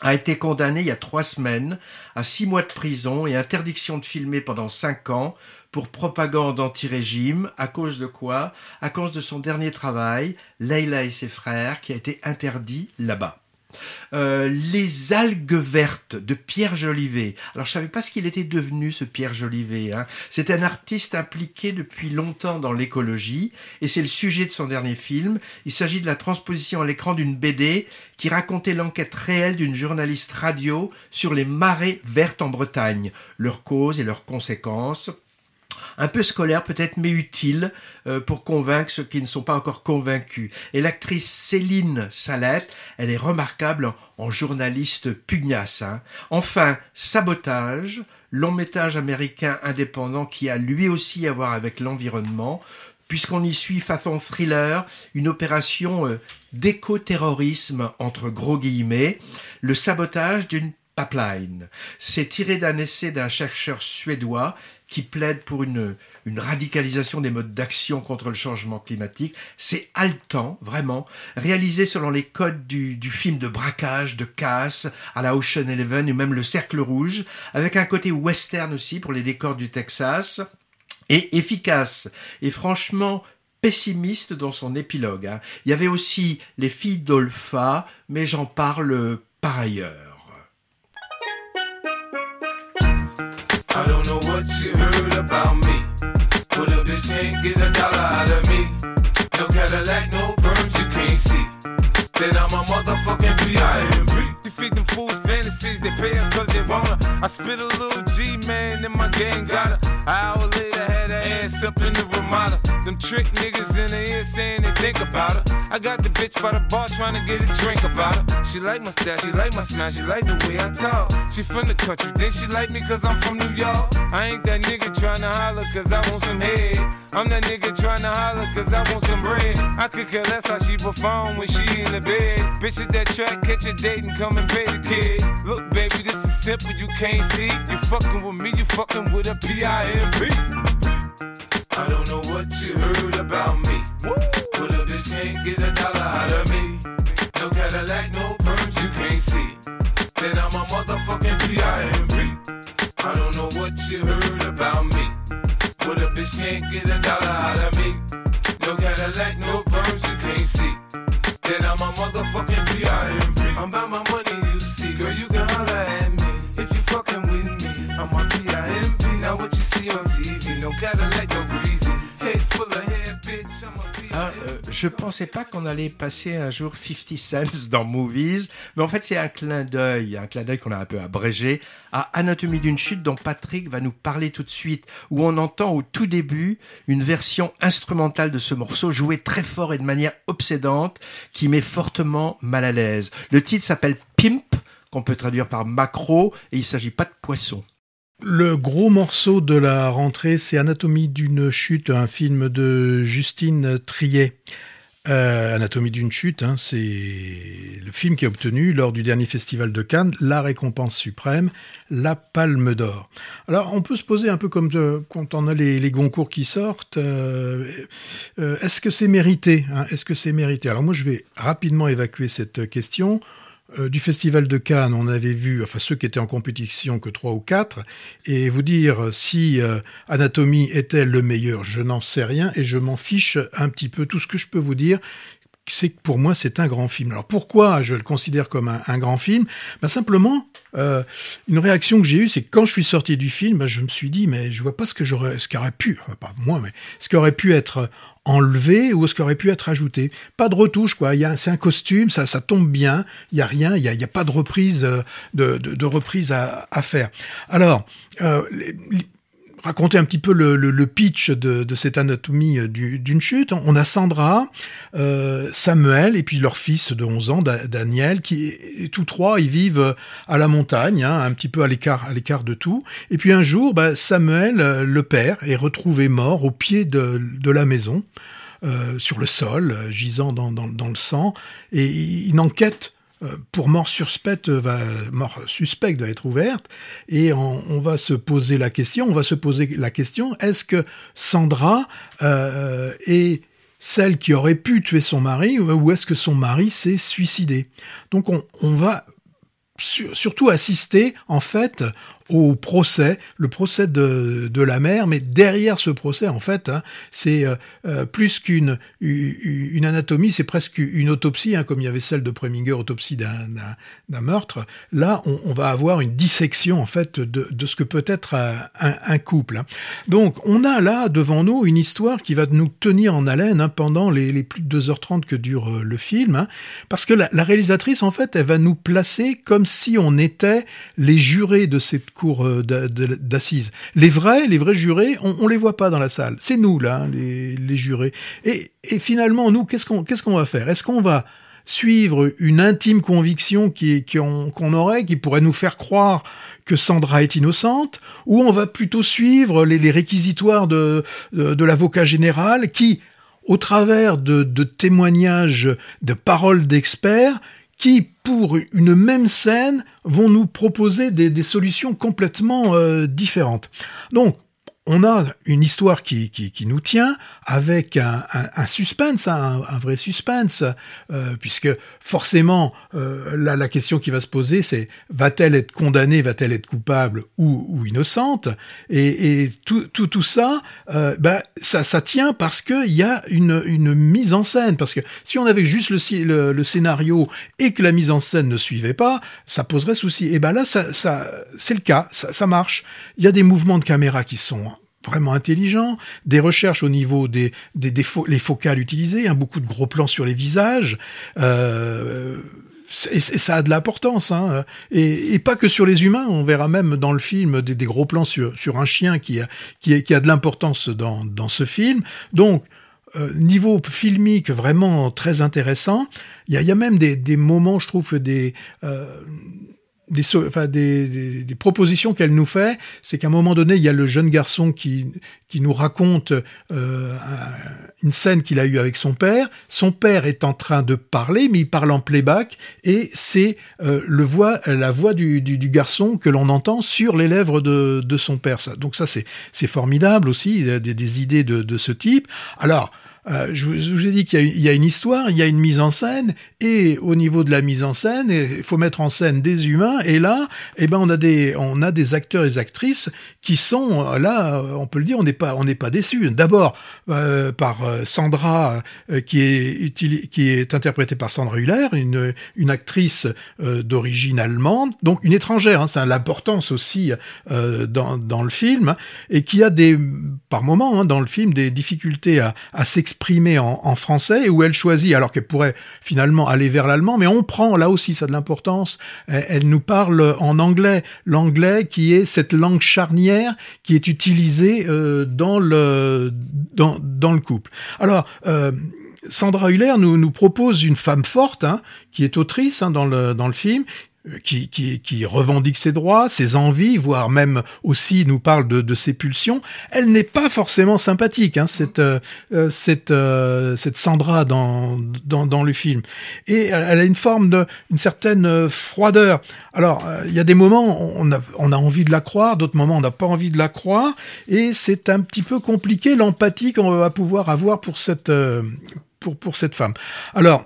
[0.04, 1.78] a été condamné il y a trois semaines
[2.15, 5.36] à six mois de prison et interdiction de filmer pendant cinq ans
[5.72, 7.52] pour propagande anti-régime.
[7.58, 8.54] À cause de quoi?
[8.82, 13.42] À cause de son dernier travail, Leila et ses frères, qui a été interdit là-bas.
[14.14, 17.36] Euh, les algues vertes de Pierre Jolivet.
[17.56, 19.94] Alors je savais pas ce qu'il était devenu ce Pierre Jolivet.
[19.94, 20.08] Hein.
[20.30, 24.96] C'est un artiste impliqué depuis longtemps dans l'écologie et c'est le sujet de son dernier
[24.96, 25.40] film.
[25.66, 30.34] Il s'agit de la transposition à l'écran d'une BD qui racontait l'enquête réelle d'une journaliste
[30.34, 35.12] radio sur les marées vertes en Bretagne, leurs causes et leurs conséquences
[35.98, 37.72] un peu scolaire peut-être, mais utile
[38.08, 40.52] euh, pour convaincre ceux qui ne sont pas encore convaincus.
[40.74, 45.82] Et l'actrice Céline Salette, elle est remarquable en, journaliste pugnace.
[45.82, 46.02] hein.
[46.30, 52.62] Enfin, Sabotage, long métrage américain indépendant qui a lui aussi à voir avec l'environnement,
[53.08, 56.20] puisqu'on y suit façon thriller une opération euh,
[56.54, 59.20] d'éco-terrorisme entre gros guillemets,
[59.60, 61.68] le sabotage d'une pipeline.
[62.00, 64.56] C'est tiré d'un essai d'un chercheur suédois
[64.92, 69.34] qui plaide pour une, une radicalisation des modes d'action contre le changement climatique.
[69.58, 75.22] C'est haletant, vraiment, réalisé selon les codes du, du film de braquage, de casse, à
[75.22, 77.24] la Ocean Eleven et même le Cercle Rouge,
[77.54, 80.42] avec un côté western aussi pour les décors du Texas,
[81.08, 82.10] et efficace.
[82.42, 83.24] Et franchement,
[83.62, 85.28] pessimiste dans son épilogue.
[85.28, 85.40] hein.
[85.66, 90.11] Il y avait aussi les filles d'Olpha, mais j'en parle par ailleurs.
[93.74, 95.84] I don't know what you heard about me.
[96.50, 98.68] But a bitch can't get a dollar out of me.
[99.40, 101.61] No Cadillac, no perms you can't see.
[102.22, 104.32] Then I'm a motherfucking B.I.M.B.
[104.62, 106.98] Feed them fools fantasies, they pay cause they her.
[107.24, 109.90] I spit a little G, man, and my gang got her.
[110.02, 112.60] An hour later, had her ass up in the Ramada.
[112.86, 115.44] Them trick niggas in the ear saying they think about her.
[115.72, 118.44] I got the bitch by the bar trying to get a drink about her.
[118.44, 121.12] She like my style, she like my smile, she like the way I talk.
[121.32, 123.96] She from the country, then she like me cause I'm from New York.
[124.14, 126.78] I ain't that nigga trying to holler cause I want some head.
[127.14, 129.58] I'm that nigga trying to holler cause I want some bread.
[129.58, 132.11] I could care less how she perform when she in the bed.
[132.62, 135.24] Bitch at that track, catch a date and come and pay the kid.
[135.45, 137.50] Look, baby, this is simple, you can't see.
[137.69, 140.30] You fucking with me, you fucking with a P-I-M-P.
[141.71, 143.82] I don't know what you heard about me.
[144.04, 146.80] But a bitch can't get a dollar out of me.
[147.39, 149.58] No Cadillac, no perms, you can't see.
[150.21, 152.15] Then I'm a motherfucking P.I.M.P.
[153.00, 155.08] I don't know what you heard about me.
[155.80, 157.95] But a bitch can't get a dollar out of me.
[158.67, 160.81] No Cadillac, no perms, you can't see
[162.02, 163.42] motherfucking P.I.M.P.
[163.60, 164.94] I'm about my money, you see.
[164.94, 167.94] Girl, you can holler at me if you fucking with me.
[167.94, 169.06] I'm a B.I.M.P.
[169.22, 171.91] Now what you see on TV, no Cadillac, no Breezy.
[174.72, 179.04] Je pensais pas qu'on allait passer un jour 50 Cents dans Movies, mais en fait
[179.04, 182.78] c'est un clin d'œil, un clin d'œil qu'on a un peu abrégé à Anatomie d'une
[182.78, 186.58] chute dont Patrick va nous parler tout de suite, où on entend au tout début
[186.88, 191.00] une version instrumentale de ce morceau joué très fort et de manière obsédante
[191.34, 193.12] qui met fortement mal à l'aise.
[193.32, 194.56] Le titre s'appelle Pimp,
[194.90, 197.64] qu'on peut traduire par macro, et il s'agit pas de poisson.
[198.24, 204.38] Le gros morceau de la rentrée, c'est Anatomie d'une chute, un film de Justine Triet.
[205.10, 209.72] Euh, Anatomie d'une chute, hein, c'est le film qui a obtenu lors du dernier festival
[209.72, 211.50] de Cannes la récompense suprême,
[211.90, 213.10] la Palme d'Or.
[213.48, 216.30] Alors on peut se poser un peu comme de- quand on a les, les Goncourt
[216.30, 217.66] qui sortent, euh,
[218.38, 220.70] euh, est-ce que c'est mérité hein, Est-ce que c'est mérité?
[220.70, 223.22] Alors moi je vais rapidement évacuer cette question.
[223.80, 227.10] Euh, du festival de Cannes, on avait vu, enfin ceux qui étaient en compétition que
[227.10, 227.80] trois ou quatre,
[228.26, 232.78] et vous dire si euh, Anatomie était le meilleur, je n'en sais rien et je
[232.78, 234.06] m'en fiche un petit peu.
[234.06, 235.00] Tout ce que je peux vous dire,
[235.67, 237.12] c'est pour moi c'est un grand film.
[237.12, 239.45] Alors pourquoi je le considère comme un, un grand film?
[239.82, 241.04] Ben Simplement, euh,
[241.47, 243.82] une réaction que j'ai eue, c'est que quand je suis sorti du film, ben, je
[243.82, 246.34] me suis dit mais je vois pas ce que j'aurais, ce qui aurait pu, pas
[246.38, 247.89] moi, mais ce qui aurait pu être
[248.26, 250.12] enlevé ou ce qui aurait pu être ajouté.
[250.38, 251.15] Pas de retouche, quoi.
[251.15, 253.06] Il c'est un costume, ça, ça tombe bien.
[253.32, 255.02] Il y a rien, il y a, y a pas de reprise, euh,
[255.34, 257.10] de, de, reprise à, faire.
[257.50, 257.86] Alors,
[258.21, 258.76] euh, les-
[259.63, 263.21] raconter un petit peu le, le, le pitch de, de cette anatomie euh, du- d'une
[263.21, 263.52] chute.
[263.54, 264.47] On a Sandra,
[264.95, 268.54] euh, Samuel et puis leur fils de 11 ans, Da- Daniel, qui
[268.91, 269.93] tous trois ils vivent
[270.28, 272.82] à la montagne, hein, un petit peu à l'écart à l'écart de tout.
[273.10, 277.21] Et puis un jour, bah, Samuel, euh, le père, est retrouvé mort au pied de,
[277.39, 278.04] de la maison,
[278.63, 281.34] euh, sur le sol, euh, gisant dans, dans, dans le sang,
[281.71, 281.88] et
[282.28, 283.01] une enquête euh,
[283.52, 284.80] pour mort suspecte va
[285.12, 286.68] mort suspecte va être ouverte.
[287.08, 290.84] Et on, va se poser la question on va se poser la question est-ce que
[291.16, 291.88] Sandra
[292.22, 293.44] euh, est
[293.80, 297.68] celle qui aurait pu tuer son mari ou est-ce que son mari s'est suicidé?
[298.12, 299.06] Donc on, va
[299.80, 301.84] sur- surtout assister en fait
[302.32, 306.82] au procès, le procès de, de la mère, mais derrière ce procès, en fait, hein,
[307.12, 311.88] c'est euh, euh, plus qu'une une anatomie, c'est presque une autopsie, hein, comme il y
[311.88, 313.32] avait celle de Preminger, autopsie d'un-
[314.22, 314.65] meurtre.
[314.91, 318.36] Là, on, va avoir une dissection en fait de, de ce que peut être
[318.80, 319.58] un, couple.
[319.58, 319.65] hein.
[320.08, 324.10] Donc, on a là devant nous une histoire qui va nous tenir en haleine pendant
[324.10, 326.48] les, plus de 2h30 que dure euh, le film,
[326.89, 330.65] parce que la, la réalisatrice, en fait, elle va nous placer comme si on était
[330.98, 333.72] les jurés de cette euh, d'assises.
[333.96, 336.38] Les vrais, les vrais jurés, on, on les voit pas dans la salle.
[336.40, 338.14] C'est nous là, hein, les, jurés.
[338.46, 340.70] Et, et finalement, nous, qu'est-ce qu'on qu'on va faire?
[340.70, 341.26] Est-ce qu'on va
[341.66, 346.24] suivre une intime conviction qui, qui qu'on aurait, qui pourrait nous faire croire
[346.66, 351.04] que Sandra est innocente, ou on va plutôt suivre les, réquisitoires de,
[351.34, 353.00] de, l'avocat général qui,
[353.46, 357.40] au travers de témoignages, de paroles d'experts,
[357.82, 363.72] qui, pour une même scène, vont nous proposer des, solutions complètement euh, différentes.
[364.12, 364.38] Donc,
[364.94, 369.64] on a une histoire qui, qui, qui nous tient avec un, un, un suspense, hein,
[369.70, 370.64] un, un vrai suspense,
[371.12, 376.22] euh, puisque forcément, euh, là, la question qui va se poser, c'est va-t-elle être condamnée,
[376.22, 378.50] va-t-elle être coupable ou, ou innocente?
[378.90, 380.62] Et, et tout, tout, tout ça,
[381.20, 384.76] bah, ça, ça tient parce qu'il y a une, une mise en scène.
[384.78, 388.20] Parce que si on avait juste le, le, le scénario et que la mise en
[388.20, 390.34] scène ne suivait pas, ça poserait souci.
[390.34, 392.84] Et ben là, ça, ça, c'est le cas, ça, ça marche.
[393.18, 394.72] Il y a des mouvements de caméra qui sont
[395.06, 399.60] vraiment intelligents, des recherches au niveau des, des, des fo- les focales utilisées, hein, beaucoup
[399.60, 400.98] de gros plans sur les visages.
[401.38, 402.38] Euh,
[403.10, 404.66] et, ça a de l'importance, hein.
[404.92, 406.28] et, et pas que sur les humains.
[406.30, 409.40] On verra même dans le film des, des gros plans sur, sur un chien qui
[409.40, 409.48] a,
[409.80, 412.02] qui a, qui a de l'importance dans, dans ce film.
[412.34, 412.66] Donc,
[413.16, 416.08] euh, niveau filmique vraiment très intéressant.
[416.48, 419.06] Il y a, y a même des, des moments, je trouve, des euh,
[420.12, 423.93] des, des, des, propositions qu'elle nous fait, c'est qu'à un moment donné, il y a
[423.93, 425.08] le jeune garçon qui,
[425.47, 426.34] qui nous raconte
[426.71, 427.71] euh, un-
[428.04, 429.50] une scène qu'il a eue avec son père.
[429.67, 434.02] Son père est en train de parler, mais il parle en playback, et c'est euh,
[434.06, 438.02] le voix, la voix du, du, du garçon que l'on entend sur les lèvres de,
[438.06, 438.60] de son père.
[438.60, 442.28] Ça, donc ça, c'est c'est formidable aussi, des, des idées de, de ce type.
[442.60, 442.91] Alors,
[443.30, 445.80] euh, je, vous- ai dit qu'il y, a une- histoire, il y a une mise
[445.80, 449.42] en scène, et au niveau de la mise en scène, il faut mettre en scène
[449.42, 452.58] des humains, et là, eh ben, on a des, on a des acteurs et des
[452.58, 453.10] actrices
[453.42, 456.32] qui sont euh, là, on peut le dire, on n'est pas, pas déçus.
[456.32, 456.76] D'abord
[457.10, 458.82] euh, par Sandra,
[459.26, 463.28] qui est qui est interprétée par Sandra Hüller, une, une actrice
[463.60, 465.82] d'origine allemande, donc une étrangère.
[465.82, 467.12] Hein, c'est l'importance aussi
[467.50, 468.96] dans, dans le film,
[469.30, 469.98] et qui a des,
[470.50, 473.11] par moments hein, dans le film, des difficultés à, à s'exprimer
[473.60, 477.43] en, en français, où elle choisit, alors qu'elle pourrait finalement aller vers l'allemand, mais on
[477.43, 478.97] prend là aussi ça de l'importance.
[479.28, 485.26] Elle, nous parle en anglais, l'anglais qui est cette langue charnière qui est utilisée euh,
[485.26, 486.32] dans le
[486.74, 487.71] dans, dans le couple.
[488.00, 488.71] Alors euh,
[489.30, 493.47] Sandra Hüller nous, propose une femme forte, hein, qui est autrice hein, dans, le, dans
[493.47, 493.84] le film,
[494.44, 498.96] qui, qui, qui revendique ses droits, ses envies, voire même aussi nous parle de, de
[498.96, 499.62] ses pulsions.
[499.90, 502.20] Elle n'est pas forcément sympathique, hein, cette, euh,
[502.54, 506.02] euh, cette, euh, cette Sandra dans, dans, dans le film.
[506.48, 509.42] Et elle a une forme de, une certaine euh, froideur.
[509.74, 512.58] Alors, euh, il y a des moments, on a, on a envie de la croire,
[512.58, 514.14] d'autres moments, on n'a pas envie de la croire,
[514.48, 518.62] et c'est un petit peu compliqué l'empathie qu'on va pouvoir avoir pour cette, euh,
[519.20, 519.94] pour, pour cette femme.
[520.34, 520.64] Alors,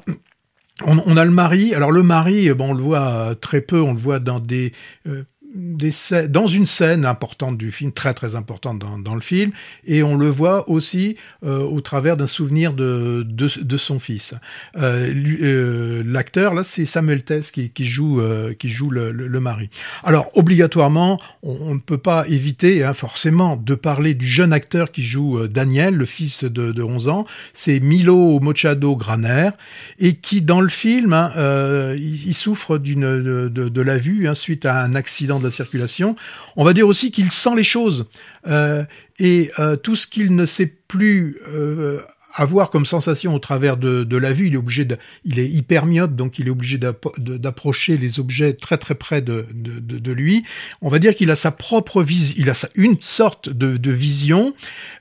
[0.84, 1.74] on, a le mari.
[1.74, 3.82] Alors le mari, bon, on le voit euh, très peu.
[3.82, 4.74] On le voit dans des
[5.08, 5.24] euh,
[5.56, 9.52] dans une scène importante du film, très très importante dans, le film,
[9.86, 11.16] et on le voit aussi
[11.46, 14.36] euh, au travers d'un souvenir de, de, son fils.
[14.78, 18.22] Euh, euh, L'acteur là, c'est Samuel Tess qui, joue
[18.60, 19.70] qui joue le, mari.
[20.04, 25.04] Alors obligatoirement, on, ne peut pas éviter hein, forcément de parler du jeune acteur qui
[25.04, 27.26] joue Daniel, le fils de, de 11 ans.
[27.54, 29.52] C'est Milo Mochado Graner
[30.00, 31.32] et qui dans le film, hein,
[31.96, 36.16] il, souffre de la vue hein, suite à un accident de la circulation.
[36.56, 38.08] On va dire aussi qu'il sent les choses
[38.48, 38.84] euh,
[39.20, 41.38] et euh, tout ce qu'il ne sait plus.
[41.48, 42.00] euh,
[42.36, 45.48] avoir comme sensation au travers de, de la vue, il est obligé de, il est
[45.50, 50.12] hyper myope, donc il est obligé d'approcher les objets très très près de, de, de-
[50.12, 50.44] lui.
[50.82, 54.54] On va dire qu'il a sa propre vision, il a sa, une sorte de, vision,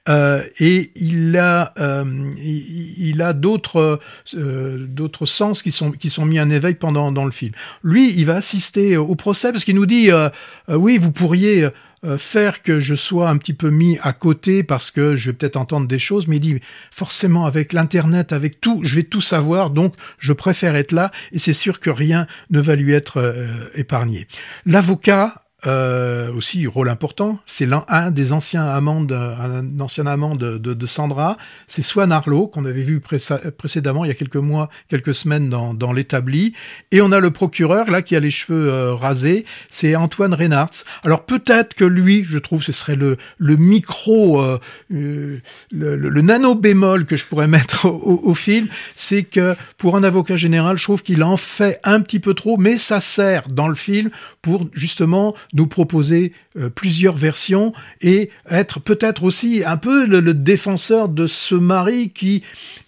[0.09, 2.05] euh, et il a, euh,
[2.39, 4.01] il, il a d'autres,
[4.35, 7.53] euh, d'autres sens qui sont qui sont mis en éveil pendant dans le film.
[7.83, 10.29] Lui, il va assister au procès parce qu'il nous dit, euh,
[10.69, 11.69] euh, oui, vous pourriez
[12.05, 15.37] euh, faire que je sois un petit peu mis à côté parce que je vais
[15.37, 19.21] peut-être entendre des choses, mais il dit forcément avec l'internet, avec tout, je vais tout
[19.21, 23.19] savoir, donc je préfère être là et c'est sûr que rien ne va lui être
[23.19, 24.27] euh, épargné.
[24.67, 30.35] L'avocat euh, aussi rôle important, c'est l'un un des anciens amants, de, un ancien amant
[30.35, 33.19] de, de, de Sandra, c'est Swan Arlo qu'on avait vu pré-
[33.57, 36.55] précédemment il y a quelques mois, quelques semaines dans, dans l'établi,
[36.91, 40.71] et on a le procureur là qui a les cheveux euh, rasés, c'est Antoine Reynards.
[41.03, 44.59] Alors peut-être que lui, je trouve, ce serait le, le micro, euh,
[44.93, 45.39] euh,
[45.73, 49.97] le, le, nano bémol que je pourrais mettre au, au, au film, c'est que pour
[49.97, 53.49] un avocat général, je trouve qu'il en fait un petit peu trop, mais ça sert
[53.49, 54.11] dans le film
[54.43, 60.35] pour justement nous proposer euh, plusieurs versions et être peut-être aussi un peu le, le,
[60.35, 62.43] défenseur de ce mari qui,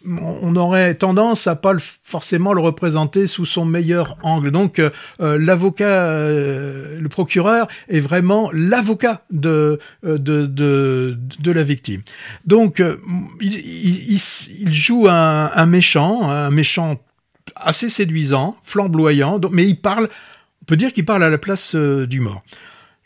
[0.05, 4.51] on aurait tendance à pas forcément le représenter sous son meilleur angle.
[4.51, 4.91] Donc euh,
[5.39, 12.03] l'avocat, euh, le procureur est vraiment l'avocat de, de, de, de, la victime.
[12.45, 12.97] Donc euh,
[13.41, 14.21] il, il,
[14.61, 17.01] il, joue un, un méchant, un méchant
[17.55, 20.09] assez séduisant, flamboyant, mais il parle
[20.67, 22.43] peut dire qu'il parle à la place euh, du mort.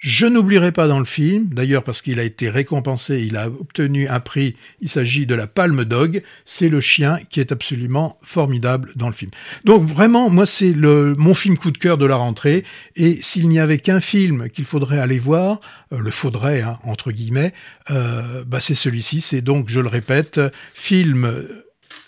[0.00, 4.08] Je n'oublierai pas dans le film, d'ailleurs parce qu'il a été récompensé, il a obtenu
[4.08, 8.92] un prix, il s'agit de la Palme Dog, c'est le chien qui est absolument formidable
[8.96, 9.30] dans le film.
[9.64, 12.64] Donc vraiment, moi c'est le mon film coup de cœur de la rentrée,
[12.96, 15.60] et s'il n'y avait qu'un film qu'il faudrait aller voir,
[15.92, 17.52] euh, le faudrait, hein, entre guillemets,
[17.90, 20.40] euh, bah c'est celui-ci, c'est donc, je le répète,
[20.72, 21.44] film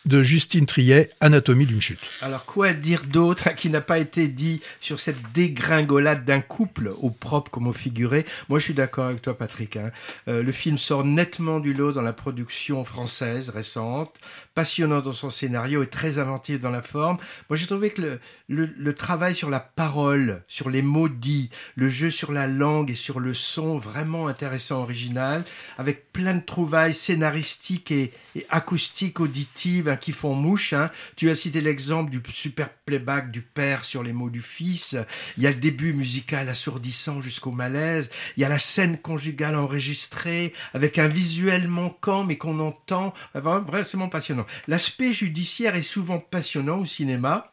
[0.05, 2.01] de Justine Triet, Anatomie d'une chute.
[2.21, 7.11] Alors quoi dire d'autre qui n'a pas été dit sur cette dégringolade d'un couple, au
[7.11, 8.25] propre comme au figuré?
[8.49, 9.77] Moi je suis d'accord avec toi Patrick.
[9.77, 9.91] Hein.
[10.29, 14.19] Euh, le film sort nettement du lot dans la production française récente,
[14.55, 17.19] passionnant dans son scénario et très inventif dans la forme.
[17.49, 22.11] Moi j'ai trouvé que le, travail sur la parole, sur les mots dits, le jeu
[22.11, 25.45] sur la langue et sur le son, vraiment intéressant, original,
[25.79, 28.13] avec plein de trouvailles scénaristiques et,
[28.49, 30.73] acoustiques, auditives hein, qui font mouche.
[30.73, 30.91] Hein.
[31.17, 34.97] Tu as cité l'exemple du super playback du père sur les mots du fils.
[35.37, 38.11] Il y a le début musical assourdissant jusqu'au malaise.
[38.37, 43.13] Il y a la scène conjugale enregistrée avec un visuel manquant mais qu'on entend.
[43.35, 44.42] Vraiment passionnant.
[44.69, 47.53] L'aspect judiciaire est souvent passionnant au cinéma.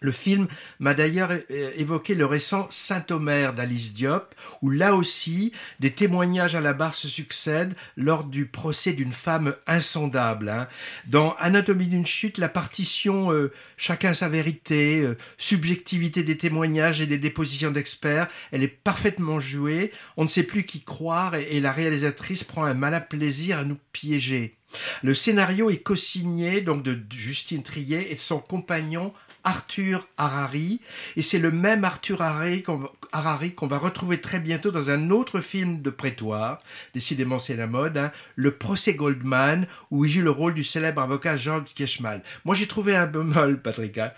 [0.00, 0.46] Le film
[0.78, 6.60] m'a d'ailleurs euh, évoqué le récent Saint-Omer d'Alice Diop, où là aussi des témoignages à
[6.60, 10.50] la barre se succèdent lors du procès d'une femme insondable.
[10.50, 10.68] hein.
[11.06, 17.06] Dans Anatomie d'une chute, la partition euh, chacun sa vérité, euh, subjectivité des témoignages et
[17.06, 19.92] des dépositions d'experts, elle est parfaitement jouée.
[20.16, 23.64] On ne sait plus qui croire et, et la réalisatrice prend un malin plaisir à
[23.64, 24.55] nous piéger.
[25.02, 29.12] Le scénario est co-signé donc de Justine Triet et de son compagnon
[29.44, 30.80] Arthur Harari,
[31.14, 35.10] et c'est le même Arthur Harari qu'on Harari qu'on va retrouver très bientôt dans un
[35.10, 36.60] autre film de prétoire,
[36.94, 41.02] décidément c'est la mode, hein, Le procès Goldman, où il joue le rôle du célèbre
[41.02, 42.22] avocat George Keshmal.
[42.44, 43.98] Moi j'ai trouvé un bémol, Patrick.
[43.98, 44.12] hein.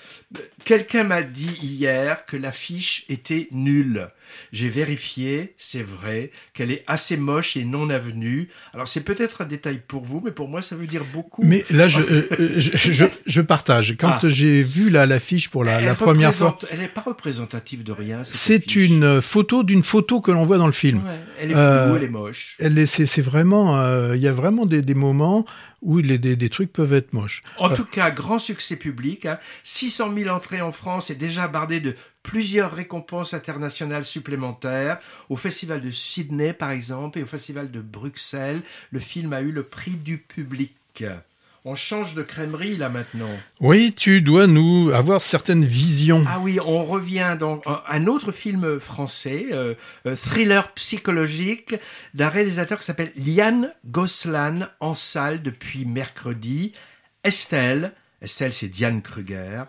[0.64, 4.08] Quelqu'un m'a dit hier que l'affiche était nulle.
[4.52, 8.48] J'ai vérifié, c'est vrai, qu'elle est assez moche et non avenue.
[8.74, 11.42] Alors c'est peut-être un détail pour vous, mais pour moi ça veut dire beaucoup.
[11.44, 13.96] Mais là, je, euh, je, je, je partage.
[13.98, 14.28] Quand Ah.
[14.28, 18.22] j'ai vu la l'affiche pour la, la première fois, Elle n'est pas représentative de rien.
[18.24, 18.66] c'est affiche.
[18.88, 21.04] Une photo d'une photo que l'on voit dans le film.
[21.04, 22.56] Ouais, elle est floue, Euh, elle est moche.
[22.58, 25.44] Elle est, c'est, c'est vraiment, euh, il y a vraiment des, des moments
[25.80, 27.42] où les, des, des trucs peuvent être moches.
[27.58, 29.26] En tout cas, grand succès public.
[29.26, 29.38] Hein.
[29.64, 34.98] 600 000 entrées en France et déjà bardé de plusieurs récompenses internationales supplémentaires.
[35.28, 38.60] Au Festival de Sydney, par exemple, et au Festival de Bruxelles,
[38.90, 40.74] le film a eu le prix du public.
[41.70, 43.28] On change de crèmerie là maintenant.
[43.60, 46.24] Oui, tu dois nous avoir certaines visions.
[46.26, 49.74] Ah oui, on revient dans un- autre film français, euh,
[50.06, 51.74] euh, thriller psychologique,
[52.14, 56.72] d'un réalisateur qui s'appelle Liane Goslan, en salle depuis mercredi.
[57.22, 57.92] Estelle,
[58.22, 59.64] Estelle c'est Diane Kruger,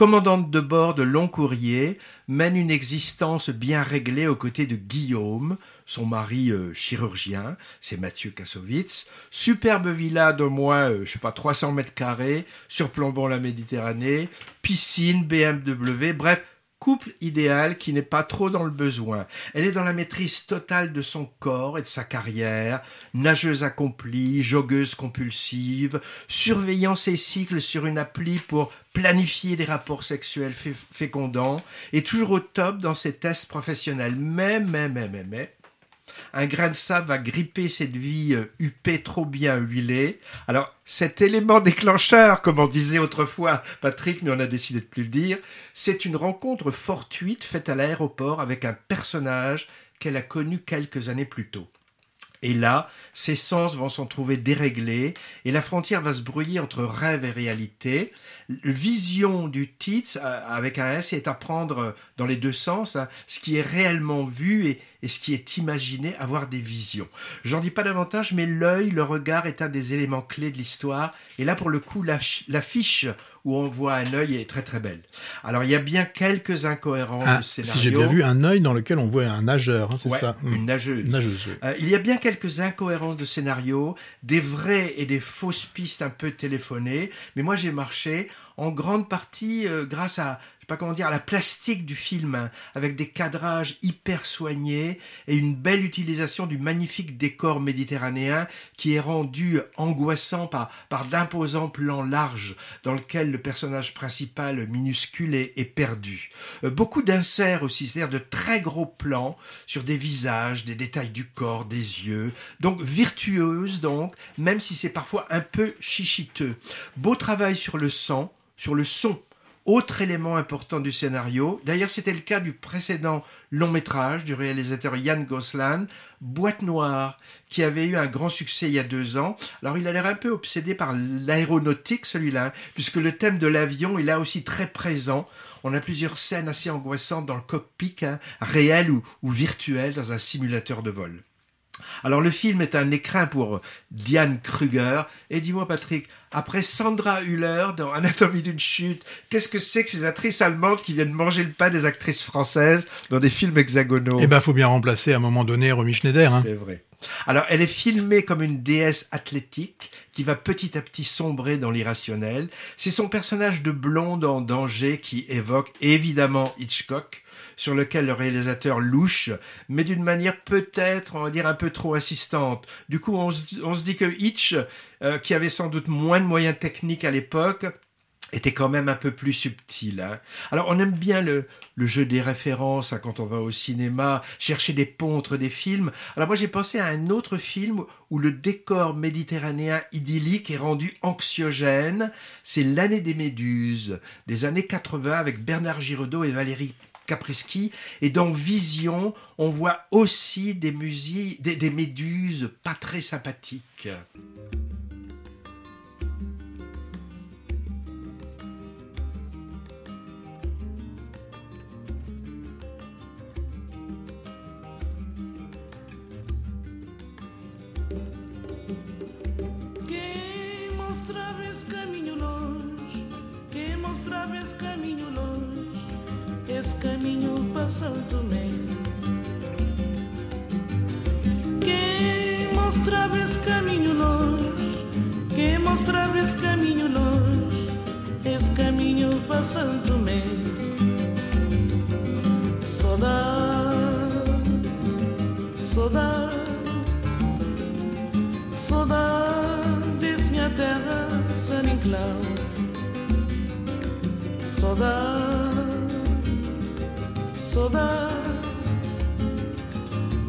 [0.00, 5.58] commandante de bord de long courrier, mène une existence bien réglée aux côtés de Guillaume,
[5.84, 9.10] son mari euh, chirurgien, c'est Mathieu Kassovitz.
[9.30, 14.30] Superbe villa d'au moins, euh, je sais pas, 300 mètres carrés, surplombant la Méditerranée,
[14.62, 16.42] piscine, BMW, bref,
[16.80, 19.26] couple idéal qui n'est pas trop dans le besoin.
[19.54, 22.80] Elle est dans la maîtrise totale de son corps et de sa carrière,
[23.14, 30.54] nageuse accomplie, joggeuse compulsive, surveillant ses cycles sur une appli pour planifier des rapports sexuels
[30.54, 31.62] fé- fécondants,
[31.92, 34.16] et toujours au top dans ses tests professionnels.
[34.16, 35.54] Mais, mais, mais, mais, mais,
[36.32, 40.20] un grain de sable va gripper cette vie euh, huppée trop bien huilée.
[40.48, 45.04] Alors, cet élément déclencheur, comme on disait autrefois, Patrick, mais on a décidé de plus
[45.04, 45.38] le dire,
[45.74, 51.24] c'est une rencontre fortuite faite à l'aéroport avec un personnage qu'elle a connu quelques années
[51.24, 51.68] plus tôt.
[52.42, 56.82] Et là, ses sens vont s'en trouver déréglés et la frontière va se brouiller entre
[56.84, 58.12] rêve et réalité.
[58.64, 63.08] Vision du titre, euh, avec un S, est à prendre dans les deux sens, hein,
[63.26, 67.08] ce qui est réellement vu et, et ce qui est imaginé, avoir des visions.
[67.44, 71.14] J'en dis pas davantage, mais l'œil, le regard est un des éléments clés de l'histoire.
[71.38, 72.02] Et là, pour le coup,
[72.48, 73.06] l'affiche
[73.46, 75.00] où on voit un œil est très très belle.
[75.44, 77.72] Alors, il y a bien quelques incohérences Un- de scénario.
[77.72, 80.10] Ah, si j'ai bien vu, un œil dans lequel on voit un nageur, hein, c'est
[80.10, 81.08] Ouais, ça une nageuse.
[81.08, 81.54] Nageuse, oui.
[81.64, 86.02] Euh, il y a bien quelques incohérences de scénario, des vraies et des fausses pistes
[86.02, 88.28] un peu téléphonées, mais moi j'ai marché
[88.60, 91.96] en grande partie euh, grâce à, je sais pas comment dire, à la plastique du
[91.96, 98.46] film, hein, avec des cadrages hyper soignés et une belle utilisation du magnifique décor méditerranéen
[98.76, 105.34] qui est rendu angoissant par, par d'imposants plans larges dans lequel le personnage principal minuscule
[105.34, 106.30] est, est perdu.
[106.62, 109.36] Euh, beaucoup d'inserts aussi, c'est-à-dire de très gros plans
[109.66, 112.30] sur des visages, des détails du corps, des yeux.
[112.60, 116.56] Donc virtueuse donc, même si c'est parfois un peu chichiteux.
[116.98, 118.30] Beau travail sur le sang,
[118.60, 119.18] sur le son.
[119.64, 124.96] Autre élément important du scénario, d'ailleurs c'était le cas du précédent long métrage du réalisateur
[124.96, 125.86] Yann Goslan,
[126.20, 127.16] Boîte Noire,
[127.48, 129.36] qui avait eu un grand succès il y a deux ans.
[129.62, 133.46] Alors il a l'air un peu obsédé par l'aéronautique celui-là, hein, puisque le thème de
[133.46, 135.26] l'avion est là aussi très présent.
[135.64, 140.12] On a plusieurs scènes assez angoissantes dans le cockpit, hein, réel ou, ou virtuel, dans
[140.12, 141.22] un simulateur de vol.
[142.04, 143.60] Alors le film est un écrin pour
[143.90, 145.02] Diane Kruger.
[145.30, 150.04] Et dis-moi Patrick, après Sandra Hüller dans Anatomie d'une chute, qu'est-ce que c'est que ces
[150.04, 154.18] actrices allemandes qui viennent manger le pain des actrices françaises dans des films hexagonaux?
[154.20, 156.32] Eh ben, faut bien remplacer à un moment donné Romy Schneider.
[156.32, 156.42] Hein.
[156.44, 156.84] C'est vrai.
[157.26, 161.70] Alors, elle est filmée comme une déesse athlétique qui va petit à petit sombrer dans
[161.70, 162.48] l'irrationnel.
[162.76, 167.24] C'est son personnage de blonde en danger qui évoque évidemment Hitchcock,
[167.60, 169.28] sur lequel le réalisateur louche,
[169.68, 172.66] mais d'une manière peut-être, on va dire, un peu trop insistante.
[172.88, 174.56] Du coup, on se, dit que Hitch,
[175.02, 177.66] euh, qui avait sans doute moins de moyens techniques à l'époque,
[178.32, 180.00] était quand même un peu plus subtil.
[180.00, 180.20] Hein.
[180.52, 184.22] Alors on aime bien le, le jeu des références hein, quand on va au cinéma,
[184.38, 185.90] chercher des ponts entre des films.
[186.16, 190.96] Alors moi j'ai pensé à un autre film où le décor méditerranéen idyllique est rendu
[191.02, 192.10] anxiogène.
[192.42, 193.98] C'est L'année des méduses
[194.28, 196.74] des années 80 avec Bernard Giraudot et Valérie
[197.10, 197.72] Caprisky.
[198.02, 203.88] Et dans Vision, on voit aussi des, musiques, des, des méduses pas très sympathiques.
[220.90, 223.06] Mostrava esse caminho longe,
[223.52, 225.39] quem mostrava esse caminho longe,
[226.60, 227.36] esse caminho
[228.10, 228.50] Tomé.
[231.62, 234.84] Quem mostrava esse caminho longe,
[235.34, 237.70] quem mostrava esse caminho longe,
[238.26, 239.10] esse caminho
[239.86, 240.22] Tomé.
[242.66, 243.78] Saudade,
[245.56, 246.40] saudade.
[248.54, 252.20] Saudade desse minha terra, San Inclau.
[254.46, 255.39] Saudade,
[257.50, 258.14] saudade,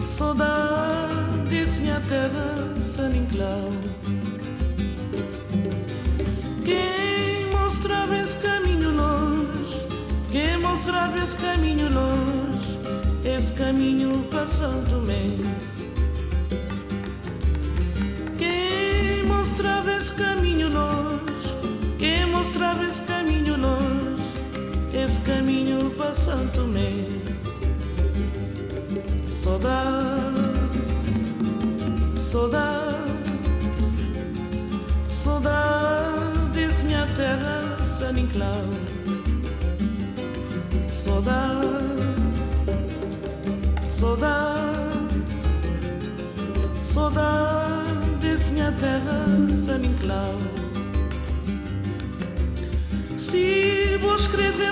[0.07, 3.72] saudade desse minha terra, San Inclau.
[6.65, 9.84] Quem mostrava esse caminho longe,
[10.32, 12.80] quem mostrava esse caminho longe,
[13.24, 14.24] esse caminho
[14.89, 15.38] Tomé.
[18.39, 21.11] Quem mostrava esse caminho longe,
[26.14, 27.22] Santo me
[29.41, 30.20] saudade,
[32.18, 32.95] saudade,
[35.10, 38.66] saudades minha terra sem inclau,
[40.91, 41.68] saudade,
[43.84, 45.22] saudade,
[46.84, 50.38] saudades minha terra sem inclau.
[53.18, 54.72] Se vou escrever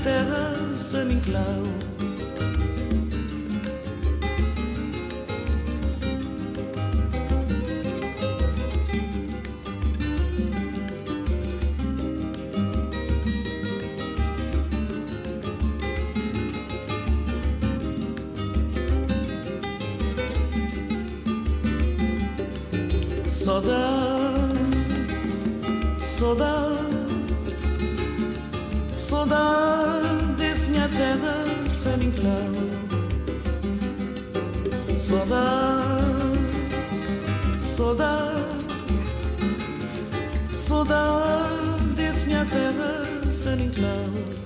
[0.00, 1.91] terrasse, mijn klauw.
[35.12, 35.44] Soda,
[37.60, 38.32] soda,
[40.56, 41.02] soda,
[41.94, 44.41] desse minha terra sem então.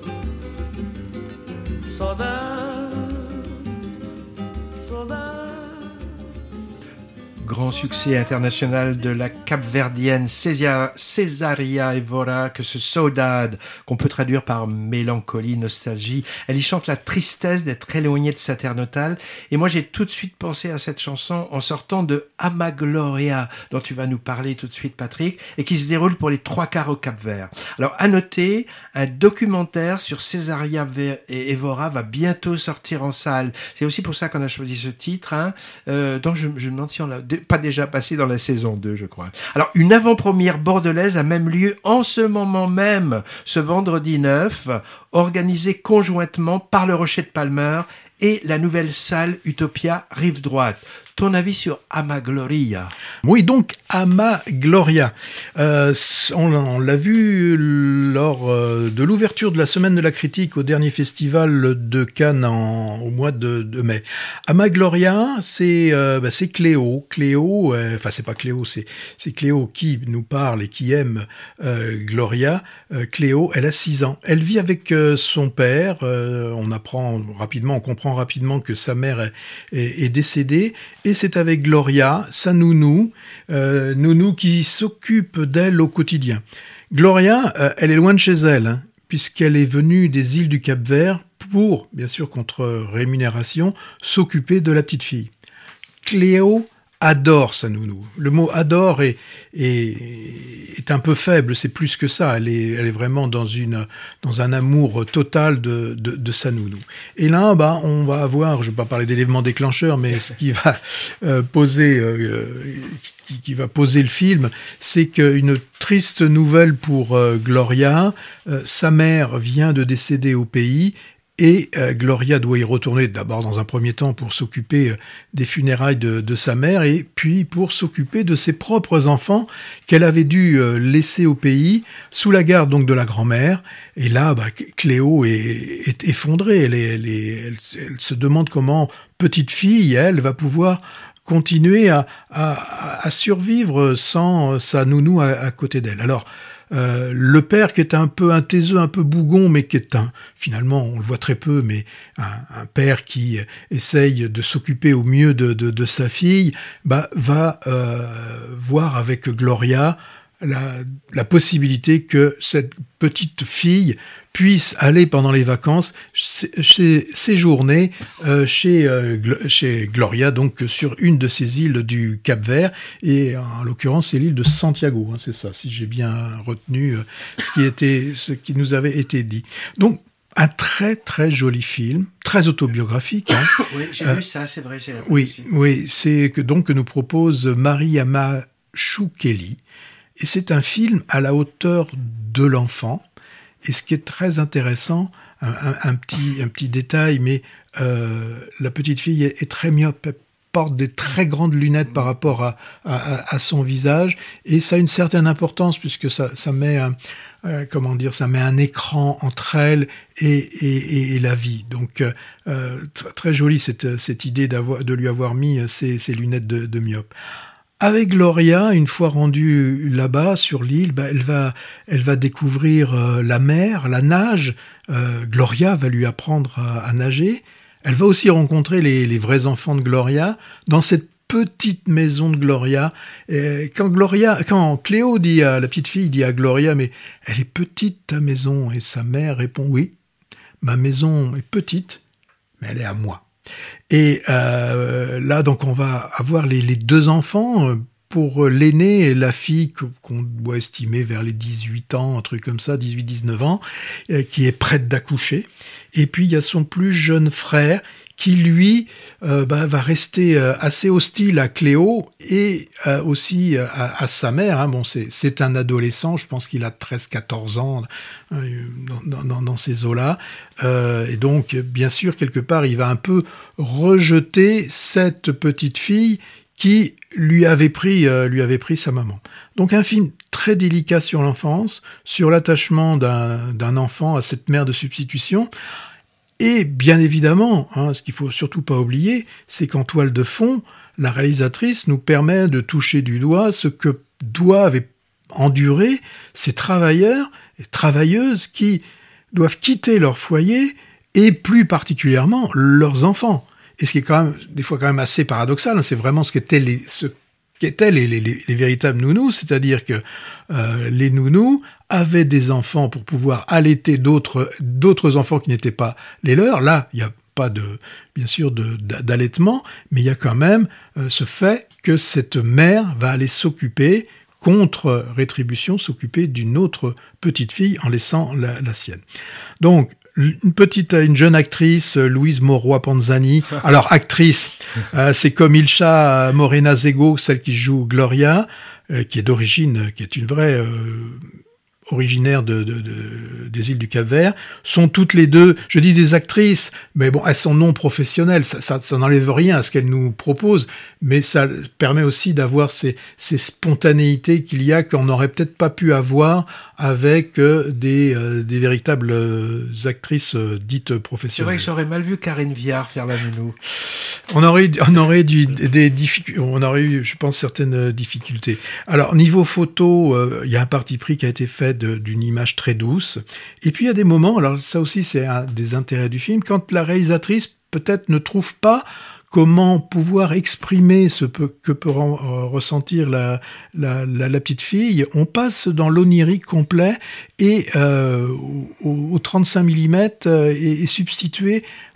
[7.66, 14.68] Grand succès international de la capverdienne Césaria Evora que ce Saudade, qu'on peut traduire par
[14.68, 16.22] mélancolie, nostalgie.
[16.46, 19.18] Elle y chante la tristesse d'être éloignée de sa terre natale.
[19.50, 23.48] Et moi, j'ai tout de suite pensé à cette chanson en sortant de Ama Gloria,
[23.72, 26.38] dont tu vas nous parler tout de suite, Patrick, et qui se déroule pour les
[26.38, 27.48] trois quarts au Cap Vert.
[27.80, 30.86] Alors, à noter, un documentaire sur Césaria
[31.28, 33.50] Evora va bientôt sortir en salle.
[33.74, 35.52] C'est aussi pour ça qu'on a choisi ce titre, hein,
[35.88, 37.20] euh, dont je, je me demande si on l'a
[37.58, 39.30] déjà passé dans la saison 2, je crois.
[39.54, 44.68] Alors, une avant-première bordelaise a même lieu en ce moment même, ce vendredi 9,
[45.12, 47.82] organisée conjointement par le Rocher de Palmer
[48.20, 50.78] et la nouvelle salle Utopia Rive Droite.
[51.16, 52.90] Ton avis sur Amagloria
[53.24, 55.14] Oui, donc Ama Gloria.
[55.58, 55.94] Euh,
[56.34, 60.90] on l'a- vu lors euh, de l'ouverture de la semaine de la critique au dernier
[60.90, 64.02] festival de Cannes au mois de, mai.
[64.46, 67.06] Ama Gloria, c'est euh, bah, Cléo.
[67.08, 68.84] Cléo, enfin c'est pas Cléo, c'est
[69.32, 71.24] Cléo qui nous parle et qui aime
[71.62, 72.62] Gloria.
[73.10, 74.18] Cléo, elle a 6 ans.
[74.22, 75.96] Elle vit avec son père.
[76.02, 79.30] on apprend rapidement, on comprend rapidement que sa mère
[79.72, 80.74] est décédée.
[81.06, 83.12] Et c'est avec Gloria, sa nounou,
[83.50, 86.42] euh, nounou qui s'occupe d'elle au quotidien.
[86.92, 90.58] Gloria, euh, elle est loin de chez elle, hein, puisqu'elle est venue des îles du
[90.58, 91.20] Cap-Vert
[91.52, 95.30] pour, bien sûr contre rémunération, s'occuper de la petite fille.
[96.04, 96.66] Cléo
[97.00, 98.04] adore sa nounou.
[98.16, 99.16] Le mot adore est,
[99.54, 99.96] est,
[100.78, 102.36] est un peu faible, c'est plus que ça.
[102.36, 103.86] Elle est, elle est vraiment dans, une,
[104.22, 106.78] dans un amour total de, de, de sa nounou.
[107.16, 110.32] Et là, bah, on va avoir, je ne vais pas parler d'éléments déclencheurs, mais ce
[110.32, 110.76] qui va
[111.24, 112.46] euh, poser, euh,
[113.26, 118.14] qui, qui, va poser le film, c'est qu'une triste nouvelle pour euh, Gloria,
[118.48, 120.94] euh, sa mère vient de décéder au pays
[121.38, 124.96] et euh, Gloria doit y retourner d'abord dans un premier temps pour s'occuper euh,
[125.34, 129.46] des funérailles de, sa mère et puis pour s'occuper de ses propres enfants
[129.86, 133.62] qu'elle avait dû euh, laisser au pays sous la garde donc de la grand-mère.
[133.96, 136.64] Et là, bah, Cléo est, est effondrée.
[136.64, 137.56] Elle,
[137.98, 140.80] se demande comment petite fille, elle, va pouvoir
[141.24, 142.06] continuer à
[143.10, 146.00] survivre sans sa nounou à, à côté d'elle.
[146.00, 146.24] Alors,
[146.72, 149.94] euh, le père qui est un peu un taiseux, un peu bougon, mais qui est
[149.94, 151.84] un, finalement, on le voit très peu, mais
[152.18, 153.38] un, père qui
[153.70, 156.52] essaye de s'occuper au mieux de, sa fille,
[156.84, 158.06] bah, va euh,
[158.56, 159.96] voir avec Gloria
[160.40, 160.60] la,
[161.12, 163.96] la, possibilité que cette petite fille
[164.36, 167.90] puisse aller pendant les vacances chez, séjourner
[168.26, 169.18] euh, chez, euh,
[169.48, 172.70] chez Gloria, donc sur une de ces îles du Cap Vert,
[173.02, 177.06] et en l'occurrence c'est l'île de Santiago, hein, c'est ça, si j'ai bien retenu euh,
[177.38, 179.42] ce qui était, ce qui nous avait été dit.
[179.78, 180.02] Donc
[180.36, 183.30] un très très joli film, très autobiographique.
[183.30, 183.64] Hein.
[183.76, 184.78] oui, j'ai vu ça, c'est vrai.
[185.08, 188.42] Oui, oui, c'est que donc que nous propose Mariama
[188.74, 189.56] Choukeli.
[190.18, 193.02] Et c'est un film à la hauteur de l'enfant.
[193.64, 195.10] Et ce qui est très intéressant,
[195.40, 197.42] un, petit, un petit détail, mais
[197.80, 200.08] euh, la petite fille est, très myope,
[200.52, 204.86] porte des très grandes lunettes par rapport à, à, son visage, et ça a une
[204.86, 206.96] certaine importance puisque ça, ça met un,
[207.44, 211.66] euh, comment dire, ça met un écran entre elle et, et, la vie.
[211.68, 212.02] Donc
[212.46, 217.14] euh, très, très jolie cette, cette idée de lui avoir mis ces, lunettes de myope.
[217.78, 221.52] Avec Gloria, une fois rendue là-bas sur l'île, bah, elle va,
[221.86, 224.54] elle va découvrir euh, la mer, la nage.
[224.88, 227.42] Euh, Gloria va lui apprendre à, à, nager.
[227.82, 232.36] Elle va aussi rencontrer les, les, vrais enfants de Gloria dans cette petite maison de
[232.36, 232.94] Gloria.
[233.28, 236.90] Et quand Gloria, quand Cléo dit à la petite fille dit à Gloria, mais
[237.26, 239.90] elle est petite ta maison, et sa mère répond oui,
[240.62, 242.02] ma maison est petite,
[242.60, 243.25] mais elle est à moi.
[243.90, 247.68] Et euh, là, donc, on va avoir les, les deux enfants.
[247.68, 247.76] Euh,
[248.08, 252.60] pour l'aîné et la fille qu'on doit estimer vers les 18 ans, un truc comme
[252.60, 253.60] ça, 18-19 ans,
[254.10, 255.44] euh, qui est prête d'accoucher.
[255.92, 257.82] Et puis il y a son plus jeune frère
[258.16, 258.88] qui lui
[259.22, 264.60] euh, bah, va rester euh, assez hostile à Cléo et euh, aussi à, sa mère.
[264.60, 264.68] Hein.
[264.68, 267.82] Bon, c'est un adolescent, je pense qu'il a 13-14 ans
[268.30, 268.40] hein,
[269.04, 270.18] dans, ces eaux-là.
[270.62, 273.22] Et donc, bien sûr, quelque part, il va un peu
[273.58, 276.18] rejeter cette petite fille
[276.56, 279.20] qui lui avait pris, lui avait pris sa maman.
[279.56, 284.72] Donc un film très délicat sur l'enfance, sur l'attachement d'un enfant à cette mère de
[284.72, 285.50] substitution,
[286.38, 290.62] et bien évidemment, hein, ce qu'il faut surtout pas oublier, c'est qu'en toile de fond,
[290.98, 294.80] la réalisatrice nous permet de toucher du doigt ce que doivent
[295.30, 296.00] endurer
[296.34, 298.82] ces travailleurs et travailleuses qui
[299.32, 300.76] doivent quitter leur foyer
[301.14, 303.46] et plus particulièrement leurs enfants.
[303.78, 306.22] Et ce qui est quand même des fois quand même assez paradoxal, hein, c'est vraiment
[306.22, 307.06] ce qu'étaient les, ce
[307.58, 310.00] qu'étaient les, les, les, véritables nounous, c'est-à-dire que
[310.50, 316.34] euh, les nounous avaient des enfants pour pouvoir allaiter d'autres enfants qui n'étaient pas les
[316.34, 316.60] leurs.
[316.60, 317.78] Là, il y a pas de
[318.14, 322.96] bien sûr d'allaitement, mais il y a quand même euh, ce fait que cette mère
[322.98, 324.08] va aller s'occuper
[324.40, 329.00] contre rétribution, s'occuper d'une autre petite fille en laissant la, la sienne.
[329.60, 333.42] Donc une petite, une jeune actrice, Louise Moroy Panzani.
[333.64, 334.58] Alors actrice,
[334.94, 338.46] euh, c'est comme Ilcha Morena Zego, celle qui joue Gloria,
[338.90, 340.64] euh, qui est d'origine, qui est une vraie euh,
[341.90, 346.14] originaires de, de, de, des îles du Cap-Vert, sont toutes les deux, je dis des
[346.14, 349.88] actrices, mais bon, elles sont non professionnelles, ça, ça, ça n'enlève rien à ce qu'elles
[349.88, 350.66] nous proposent,
[351.02, 351.46] mais ça
[351.78, 356.46] permet aussi d'avoir ces, ces spontanéités qu'il y a qu'on n'aurait peut-être pas pu avoir
[356.78, 361.36] avec euh, des, euh, des véritables euh, actrices euh, dites professionnelles.
[361.36, 363.54] C'est vrai que j'aurais mal vu Karine Viard faire la nounou.
[364.34, 368.58] On aurait, on aurait du, des difficultés, on aurait eu, je pense, certaines difficultés.
[368.86, 372.56] Alors, niveau photo, il y a un parti pris qui a été fait d'une image
[372.56, 373.18] très douce.
[373.62, 376.18] Et puis il y a des moments, alors ça aussi c'est un des intérêts du
[376.18, 378.84] film, quand la réalisatrice peut-être ne trouve pas
[379.30, 383.40] comment pouvoir exprimer ce que peut ressentir la,
[384.40, 386.94] petite fille, on passe dans l'onirique complet
[387.38, 388.28] et euh,
[388.82, 389.94] au, 35 mm
[390.26, 390.54] euh,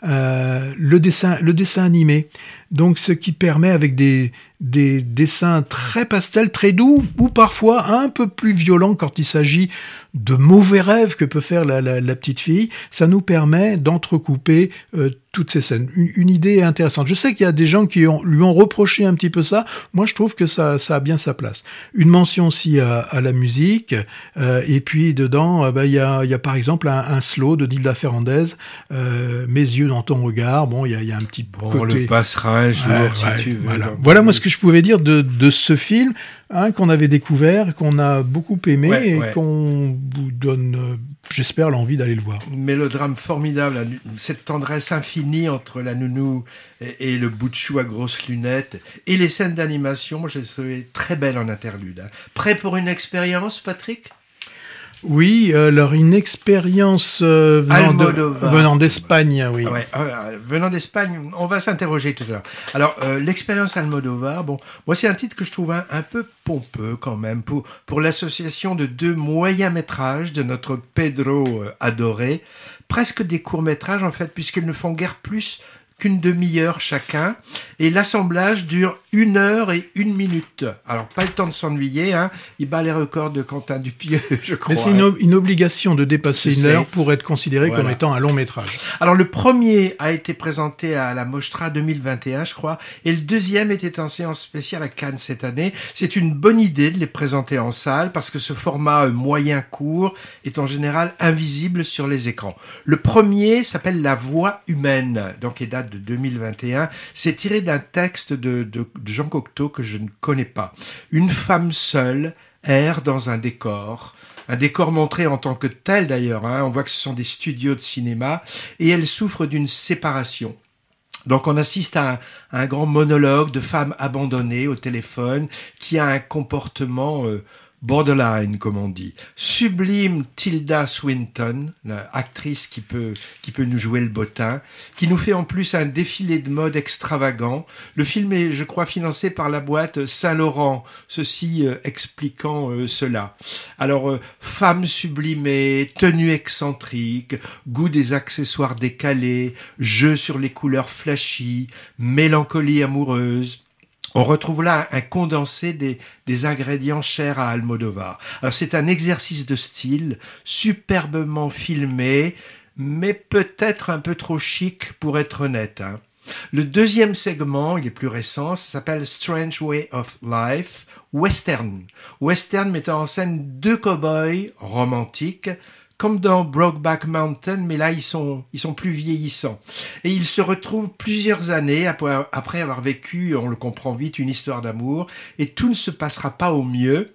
[0.02, 2.28] euh, le dessin le dessin animé.
[2.70, 8.08] Donc ce qui permet avec des, des dessins très pastels, très doux, ou parfois un
[8.08, 9.70] peu plus violents quand il s'agit
[10.14, 14.70] de mauvais rêves que peut faire la, la, la petite fille, ça nous permet d'entrecouper
[14.98, 15.88] euh, toutes ces scènes.
[15.94, 17.06] Une, une, idée intéressante.
[17.06, 19.42] Je sais qu'il y a des gens qui ont, lui ont reproché un petit peu
[19.42, 19.64] ça.
[19.94, 21.62] Moi, je trouve que ça, ça a bien sa place.
[21.94, 23.94] Une mention aussi à, à la musique.
[24.36, 27.20] Euh, et puis dedans, euh, bah, il, y a, y a par exemple un, un
[27.20, 28.56] slow de Dilda Ferrandez,
[28.92, 30.66] euh, Mes yeux dans ton regard.
[30.66, 32.00] Bon, il y a, y a un petit bon, côté...
[32.00, 33.60] Le passera un jour, Ouais, si ouais, tu veux.
[33.62, 33.92] voilà.
[34.02, 36.12] Voilà, moi ce que je pouvais dire de, de ce film,
[36.50, 39.30] hein, qu'on avait découvert, qu'on a beaucoup aimé Ouais, et ouais.
[39.32, 40.96] qu'on vous donne, euh,
[41.32, 42.40] j'espère, l'envie d'aller le voir.
[42.54, 43.86] mélodrame formidable,
[44.16, 46.44] cette tendresse infinie entre la nounou
[46.80, 50.40] et, et le bout de chou à grosses lunettes, et les scènes d'animation, moi, je
[50.62, 52.00] les très belles en interlude.
[52.04, 52.08] hein.
[52.34, 54.10] Prêt pour une expérience, Patrick?
[55.02, 58.52] Oui, euh, alors une expérience euh, venant de- Almodovar.
[58.54, 59.64] venant d'Espagne, oui.
[59.66, 62.42] Ouais, euh, venant d'Espagne, on va s'interroger tout à l'heure.
[62.74, 66.26] Alors, euh, l'expérience Almodovar, bon, moi c'est un titre que je trouve un, un peu
[66.44, 72.42] pompeux quand même pour pour l'association de deux moyens métrages de notre Pedro euh, adoré,
[72.88, 75.60] presque des courts métrages en fait, puisqu'ils ne font guère plus
[76.00, 77.36] qu'une demi-heure chacun,
[77.78, 80.64] et l'assemblage dure une heure et une minute.
[80.86, 82.30] Alors, pas le temps de s'ennuyer, hein.
[82.58, 84.74] Il bat les records de Quentin Dupieux, je crois.
[84.74, 87.82] Mais c'est une, ob- une obligation de dépasser une heure pour être considéré Voilà.
[87.82, 88.78] comme étant un long métrage.
[89.00, 93.70] Alors le premier a été présenté à la Mostra 2021, je crois, et le deuxième
[93.70, 95.72] était en séance spéciale à Cannes cette année.
[95.94, 99.60] C'est une bonne idée de les présenter en salle parce que ce format euh, moyen
[99.60, 102.56] court est en général invisible sur les écrans.
[102.84, 106.88] Le premier s'appelle La voix humaine, donc il date de 2021.
[107.14, 110.72] C'est tiré d'un texte de, de, Jean Cocteau que je ne connais pas.
[111.10, 112.34] Une femme seule
[112.64, 114.14] erre dans un décor.
[114.48, 116.46] Un décor montré en tant que tel d'ailleurs.
[116.46, 116.64] Hein.
[116.64, 118.42] On voit que ce sont des studios de cinéma
[118.78, 120.56] et elle souffre d'une séparation.
[121.26, 122.18] Donc on assiste à un,
[122.50, 127.44] à un grand monologue de femme abandonnée au téléphone qui a un comportement euh,
[127.82, 129.14] borderline, comme on dit.
[129.36, 134.60] Sublime Tilda Swinton, l'actrice qui peut, qui peut nous jouer le bottin,
[134.96, 137.66] qui nous fait en plus un défilé de mode extravagant.
[137.94, 143.36] Le film est, je crois, financé par la boîte Saint-Laurent, ceci euh, expliquant euh, cela.
[143.78, 147.36] Alors, euh, femme sublimée, tenue excentrique,
[147.68, 151.68] goût des accessoires décalés, jeu sur les couleurs flashy,
[151.98, 153.62] mélancolie amoureuse.
[154.14, 158.18] On retrouve là un condensé des, ingrédients chers à Almodovar.
[158.42, 162.34] Alors c'est un exercice de style, superbement filmé,
[162.76, 165.80] mais peut-être un peu trop chic pour être honnête.
[165.80, 166.00] hein.
[166.52, 171.82] Le deuxième segment, il est plus récent, ça s'appelle Strange Way of Life, Western.
[172.20, 175.50] Western mettant en scène deux cow-boys romantiques,
[176.00, 179.60] comme dans Brokeback Mountain, mais là ils sont ils sont plus vieillissants
[180.02, 184.62] et ils se retrouvent plusieurs années après avoir vécu, on le comprend vite, une histoire
[184.62, 187.12] d'amour et tout ne se passera pas au mieux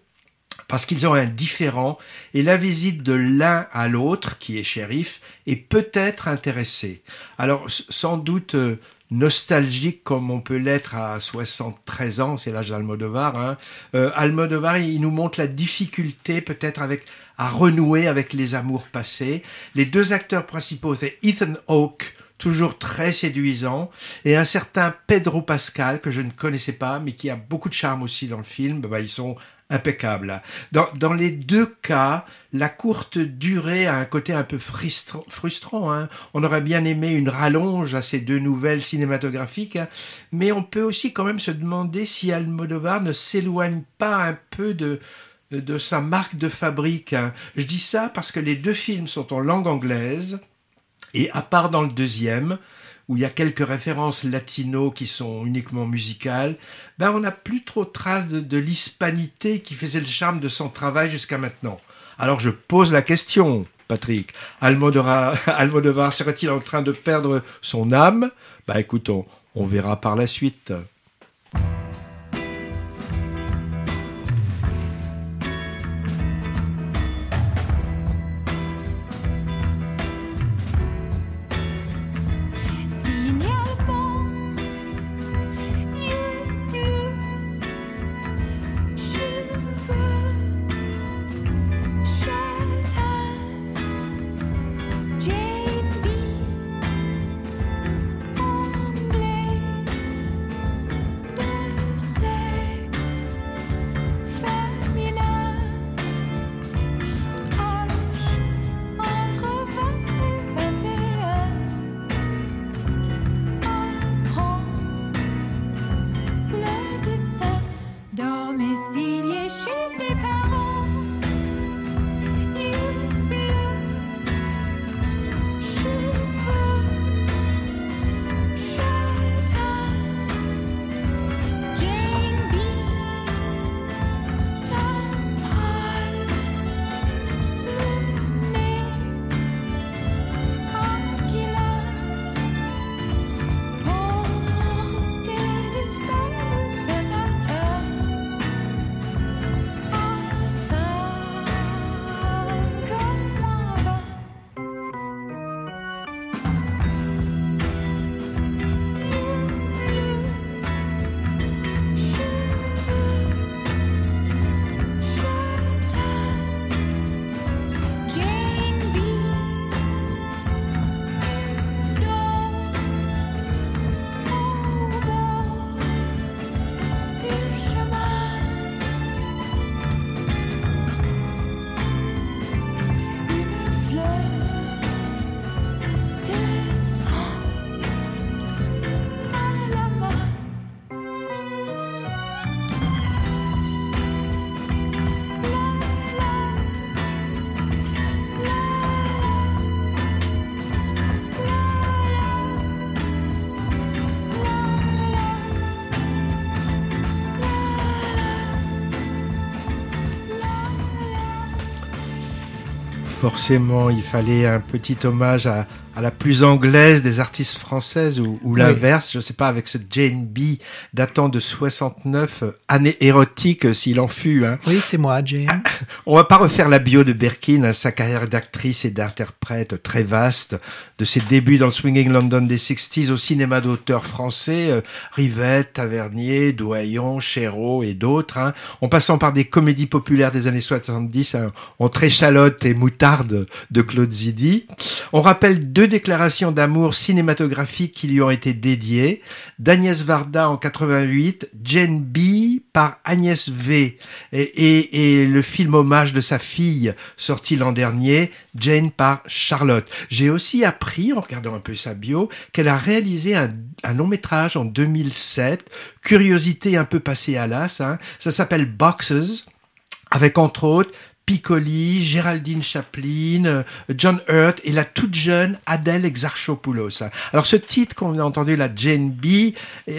[0.68, 1.98] parce qu'ils ont un différent
[2.36, 7.02] et la visite de l'un à l'autre, qui est shérif, est peut-être intéressée.
[7.40, 8.76] Alors sans doute euh,
[9.10, 13.36] nostalgique comme on peut l'être à 73 ans, c'est l'âge d'Almodovar.
[13.38, 13.58] Hein.
[13.96, 17.06] Euh, Almodovar, il nous montre la difficulté peut-être avec
[17.38, 19.44] à renouer avec les amours passés.
[19.76, 23.90] Les deux acteurs principaux, c'est Ethan Hawke, toujours très séduisant,
[24.26, 27.74] et un certain Pedro Pascal que je ne connaissais pas, mais qui a beaucoup de
[27.74, 28.82] charme aussi dans le film.
[28.82, 29.36] Bah, ils sont
[29.72, 30.44] impeccables.
[30.72, 35.92] Dans, dans les deux cas, la courte durée a un côté un peu frustra- frustrant.
[35.92, 36.08] hein.
[36.36, 39.88] On aurait bien aimé une rallonge à ces deux nouvelles cinématographiques, hein.
[40.32, 44.76] mais on peut aussi quand même se demander si Almodovar ne s'éloigne pas un peu
[44.76, 45.00] de
[45.62, 47.14] de sa marque de fabrique.
[47.14, 47.34] hein.
[47.56, 50.40] Je dis ça parce que les deux films sont en langue anglaise,
[51.14, 52.58] et à part dans le deuxième,
[53.08, 56.56] où il y a quelques références latino qui sont uniquement musicales,
[56.98, 60.70] ben on n'a plus trop trace de, de l'hispanité qui faisait le charme de son
[60.70, 61.78] travail jusqu'à maintenant.
[62.18, 64.34] Alors je pose la question, Patrick.
[64.62, 65.36] Almodovar,
[66.14, 68.32] serait-il en train de perdre son âme?
[68.68, 70.74] Bah écoutons, on verra par la suite.
[213.30, 215.66] Forcément, il fallait un petit hommage à,
[215.96, 219.92] à la plus anglaise des artistes françaises ou, ou l'inverse, je sais pas, avec cette
[219.94, 220.58] Jane B
[220.94, 224.46] datant de 69, euh, année érotique euh, s'il en fut.
[224.46, 224.60] Hein.
[224.68, 225.64] Oui, c'est moi, Jane.
[226.06, 230.04] On va pas refaire la bio de Berkin, hein, sa carrière d'actrice et d'interprète très
[230.04, 230.58] vaste,
[230.98, 234.82] de ses débuts dans le swinging London des 60s au cinéma d'auteurs français, euh,
[235.14, 240.62] Rivette, Tavernier, Doyon, Chéreau et d'autres, hein, en passant par des comédies populaires des années
[240.62, 244.66] 70, hein, entre échalote et moutarde de Claude Zidi.
[245.14, 249.22] On rappelle deux déclarations d'amour cinématographiques qui lui ont été dédiées,
[249.60, 253.98] d'Agnès Varda en 88, Jane B par Agnès V,
[254.32, 259.90] et, le film hommage de sa fille sorti l'an dernier, Jane par Charlotte.
[260.10, 264.08] J'ai aussi appris, en regardant un peu sa bio, qu'elle a réalisé un, un long
[264.08, 265.70] métrage en 2007,
[266.02, 267.98] curiosité un peu passée à l'as, hein.
[268.20, 269.46] ça s'appelle Boxes,
[270.12, 270.92] avec entre autres
[271.26, 277.04] Piccoli, Géraldine Chaplin, euh, John Hurt et la toute jeune Adèle Exarchopoulos.
[277.34, 279.54] Alors ce titre qu'on a entendu, la Jane B,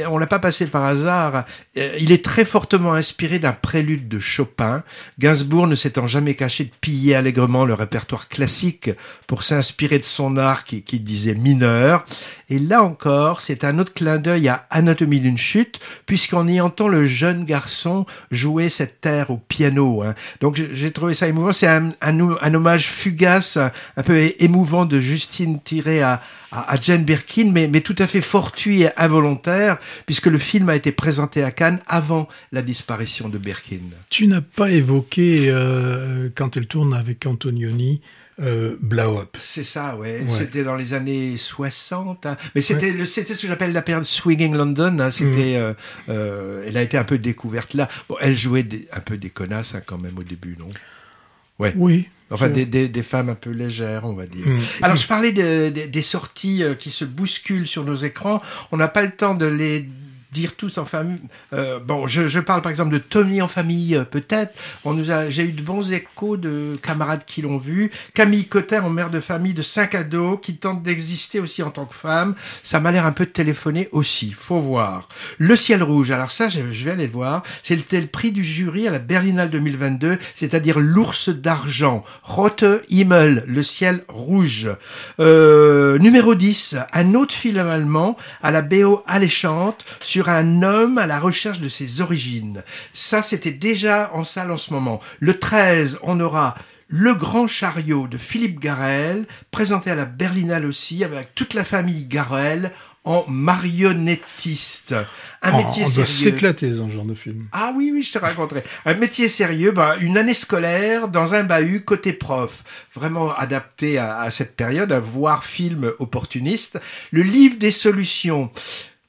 [0.09, 1.45] on l'a pas passé par hasard,
[1.77, 4.85] euh, il est très fortement inspiré d'un prélude de Chopin,
[5.19, 8.91] Gainsbourg ne s'étant jamais caché de piller allègrement le répertoire classique
[9.27, 12.05] pour s'inspirer de son art qui disait mineur.
[12.49, 16.87] Et là encore, c'est un autre clin d'œil à Anatomie d'une chute, puisqu'on y entend
[16.87, 20.03] le jeune garçon jouer cette air au piano.
[20.03, 20.15] hein.
[20.41, 21.53] Donc j'ai trouvé ça émouvant.
[21.53, 21.93] C'est un,
[22.55, 26.23] hommage fugace, un peu émouvant de Justine tiré à,
[26.53, 30.69] à, à Jane Birkin, mais, mais tout à fait fortuit et involontaire, puisque le film
[30.69, 33.81] a été présenté à Cannes avant la disparition de Birkin.
[34.09, 38.01] Tu n'as pas évoqué, euh, quand elle tourne avec Antonioni,
[38.41, 39.31] euh, Blow Up.
[39.39, 40.21] C'est ça, ouais.
[40.21, 40.29] Ouais.
[40.29, 42.27] C'était dans les années 60.
[42.27, 42.37] hein.
[42.55, 44.99] Mais c'était le c'était ce que j'appelle la période Swinging London.
[45.01, 45.11] hein.
[45.11, 45.73] C'était, euh,
[46.09, 47.89] euh, elle a été un peu découverte là.
[48.09, 50.67] Bon, elle jouait des- un peu des connasses hein, quand même au début, non?
[51.59, 52.07] Oui.
[52.31, 54.47] Enfin, des, des, des femmes un peu légères, on va dire.
[54.47, 54.61] Mm.
[54.83, 58.43] Alors, je parlais de- de- des sorties euh, qui se bousculent sur nos écrans.
[58.73, 59.89] On n'a pas le temps de les
[60.41, 61.21] dire tous en famille.
[61.53, 64.55] Euh, bon, je, je parle par exemple de Tommy en famille, euh, peut-être.
[64.85, 67.91] On nous a, j'ai eu de bons échos de camarades qui l'ont vu.
[68.15, 71.87] Camille Cotin en mère de famille de cinq ados qui tente d'exister aussi en tant
[71.87, 72.35] que femme.
[72.63, 74.35] Ça m'a l'air un peu de téléphoner aussi.
[74.37, 75.09] Faut voir.
[75.39, 76.11] Le ciel rouge.
[76.11, 77.43] Alors ça, je, vais aller le voir.
[77.63, 82.05] C'était le prix du jury à la Berlinale 2022, c'est-à-dire l'ours d'argent.
[82.23, 84.69] Rote Himmel, le ciel rouge.
[85.19, 91.07] Euh, numéro 10, un autre film allemand à la BO alléchante sur un homme à
[91.07, 92.63] la recherche de ses origines.
[92.93, 95.01] Ça, c'était déjà en salle en ce moment.
[95.21, 96.55] Le 13, on aura
[96.89, 102.05] le Grand Chariot de Philippe Garel, présenté à la Berlinale aussi, avec toute la famille
[102.05, 102.71] Garel
[103.05, 104.95] en marionnettiste.
[105.43, 106.05] Un Oh, métier on sérieux.
[106.07, 107.39] s'éclater dans ce genre de film.
[107.53, 108.65] Ah oui, oui, je te raconterai.
[108.85, 112.65] Un métier sérieux, ben, une année scolaire dans un bahut côté prof.
[112.95, 116.81] Vraiment adapté à, à cette période, à voir film opportuniste.
[117.13, 118.51] Le livre des solutions.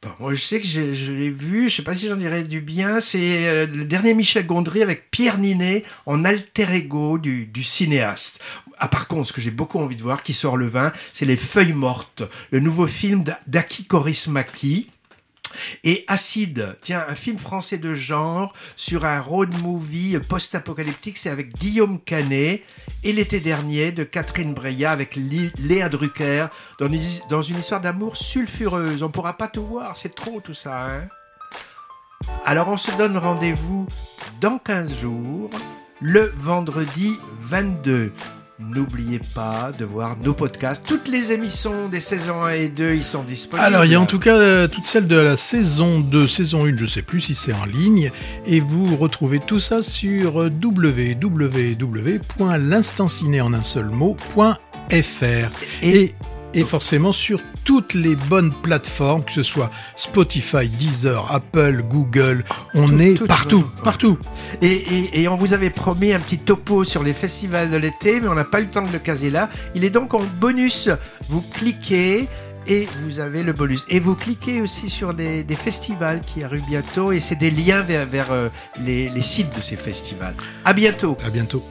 [0.07, 2.43] Bon, moi, je sais que je, je l'ai vu, je sais pas si j'en dirais
[2.43, 7.45] du bien, c'est euh, le dernier Michel Gondry avec Pierre Ninet en alter ego du,
[7.45, 8.39] du cinéaste.
[8.79, 11.25] Ah, par contre, ce que j'ai beaucoup envie de voir, qui sort le 20, c'est
[11.25, 14.87] Les Feuilles Mortes, le nouveau film d'A- d'Aki Kaurismäki.
[15.83, 21.53] Et Acide, tiens, un film français de genre sur un road movie post-apocalyptique, c'est avec
[21.55, 22.63] Guillaume Canet
[23.03, 26.47] et l'été dernier de Catherine Breillat avec Lé- Léa Drucker
[26.79, 29.03] dans une, dans une histoire d'amour sulfureuse.
[29.03, 30.85] On pourra pas tout voir, c'est trop tout ça.
[30.87, 31.07] Hein
[32.45, 33.87] Alors on se donne rendez-vous
[34.41, 35.49] dans 15 jours,
[36.01, 38.11] le vendredi 22.
[38.59, 40.83] N'oubliez pas de voir nos podcasts.
[40.87, 43.67] Toutes les émissions des saisons 1 et 2, ils sont disponibles.
[43.67, 46.65] Alors, il y a en tout cas euh, toutes celles de la saison 2, saison
[46.65, 48.09] 1, je sais plus si c'est en ligne,
[48.47, 54.89] et vous retrouvez tout ça sur euh, www.l'instanciné en un seul mot.fr.
[54.91, 55.03] Et,
[55.83, 56.15] et
[56.63, 62.43] forcément sur toutes les bonnes plateformes, que ce soit Spotify, Deezer, Apple, Google,
[62.73, 64.17] on Tout- est tout- partout, partout.
[64.61, 68.19] Et, et- et on vous avait promis un petit topo sur les festivals de l'été,
[68.21, 69.49] mais on n'a pas eu le temps de le caser là.
[69.75, 70.89] Il est donc en bonus.
[71.29, 72.27] Vous cliquez
[72.69, 73.85] et vous avez le bonus.
[73.89, 77.81] Et vous cliquez aussi sur des, des festivals qui arrivent bientôt et c'est des liens
[77.81, 78.49] vers, vers euh,
[78.83, 80.35] les, les sites de ces festivals.
[80.65, 81.17] À bientôt.
[81.25, 81.63] À bientôt.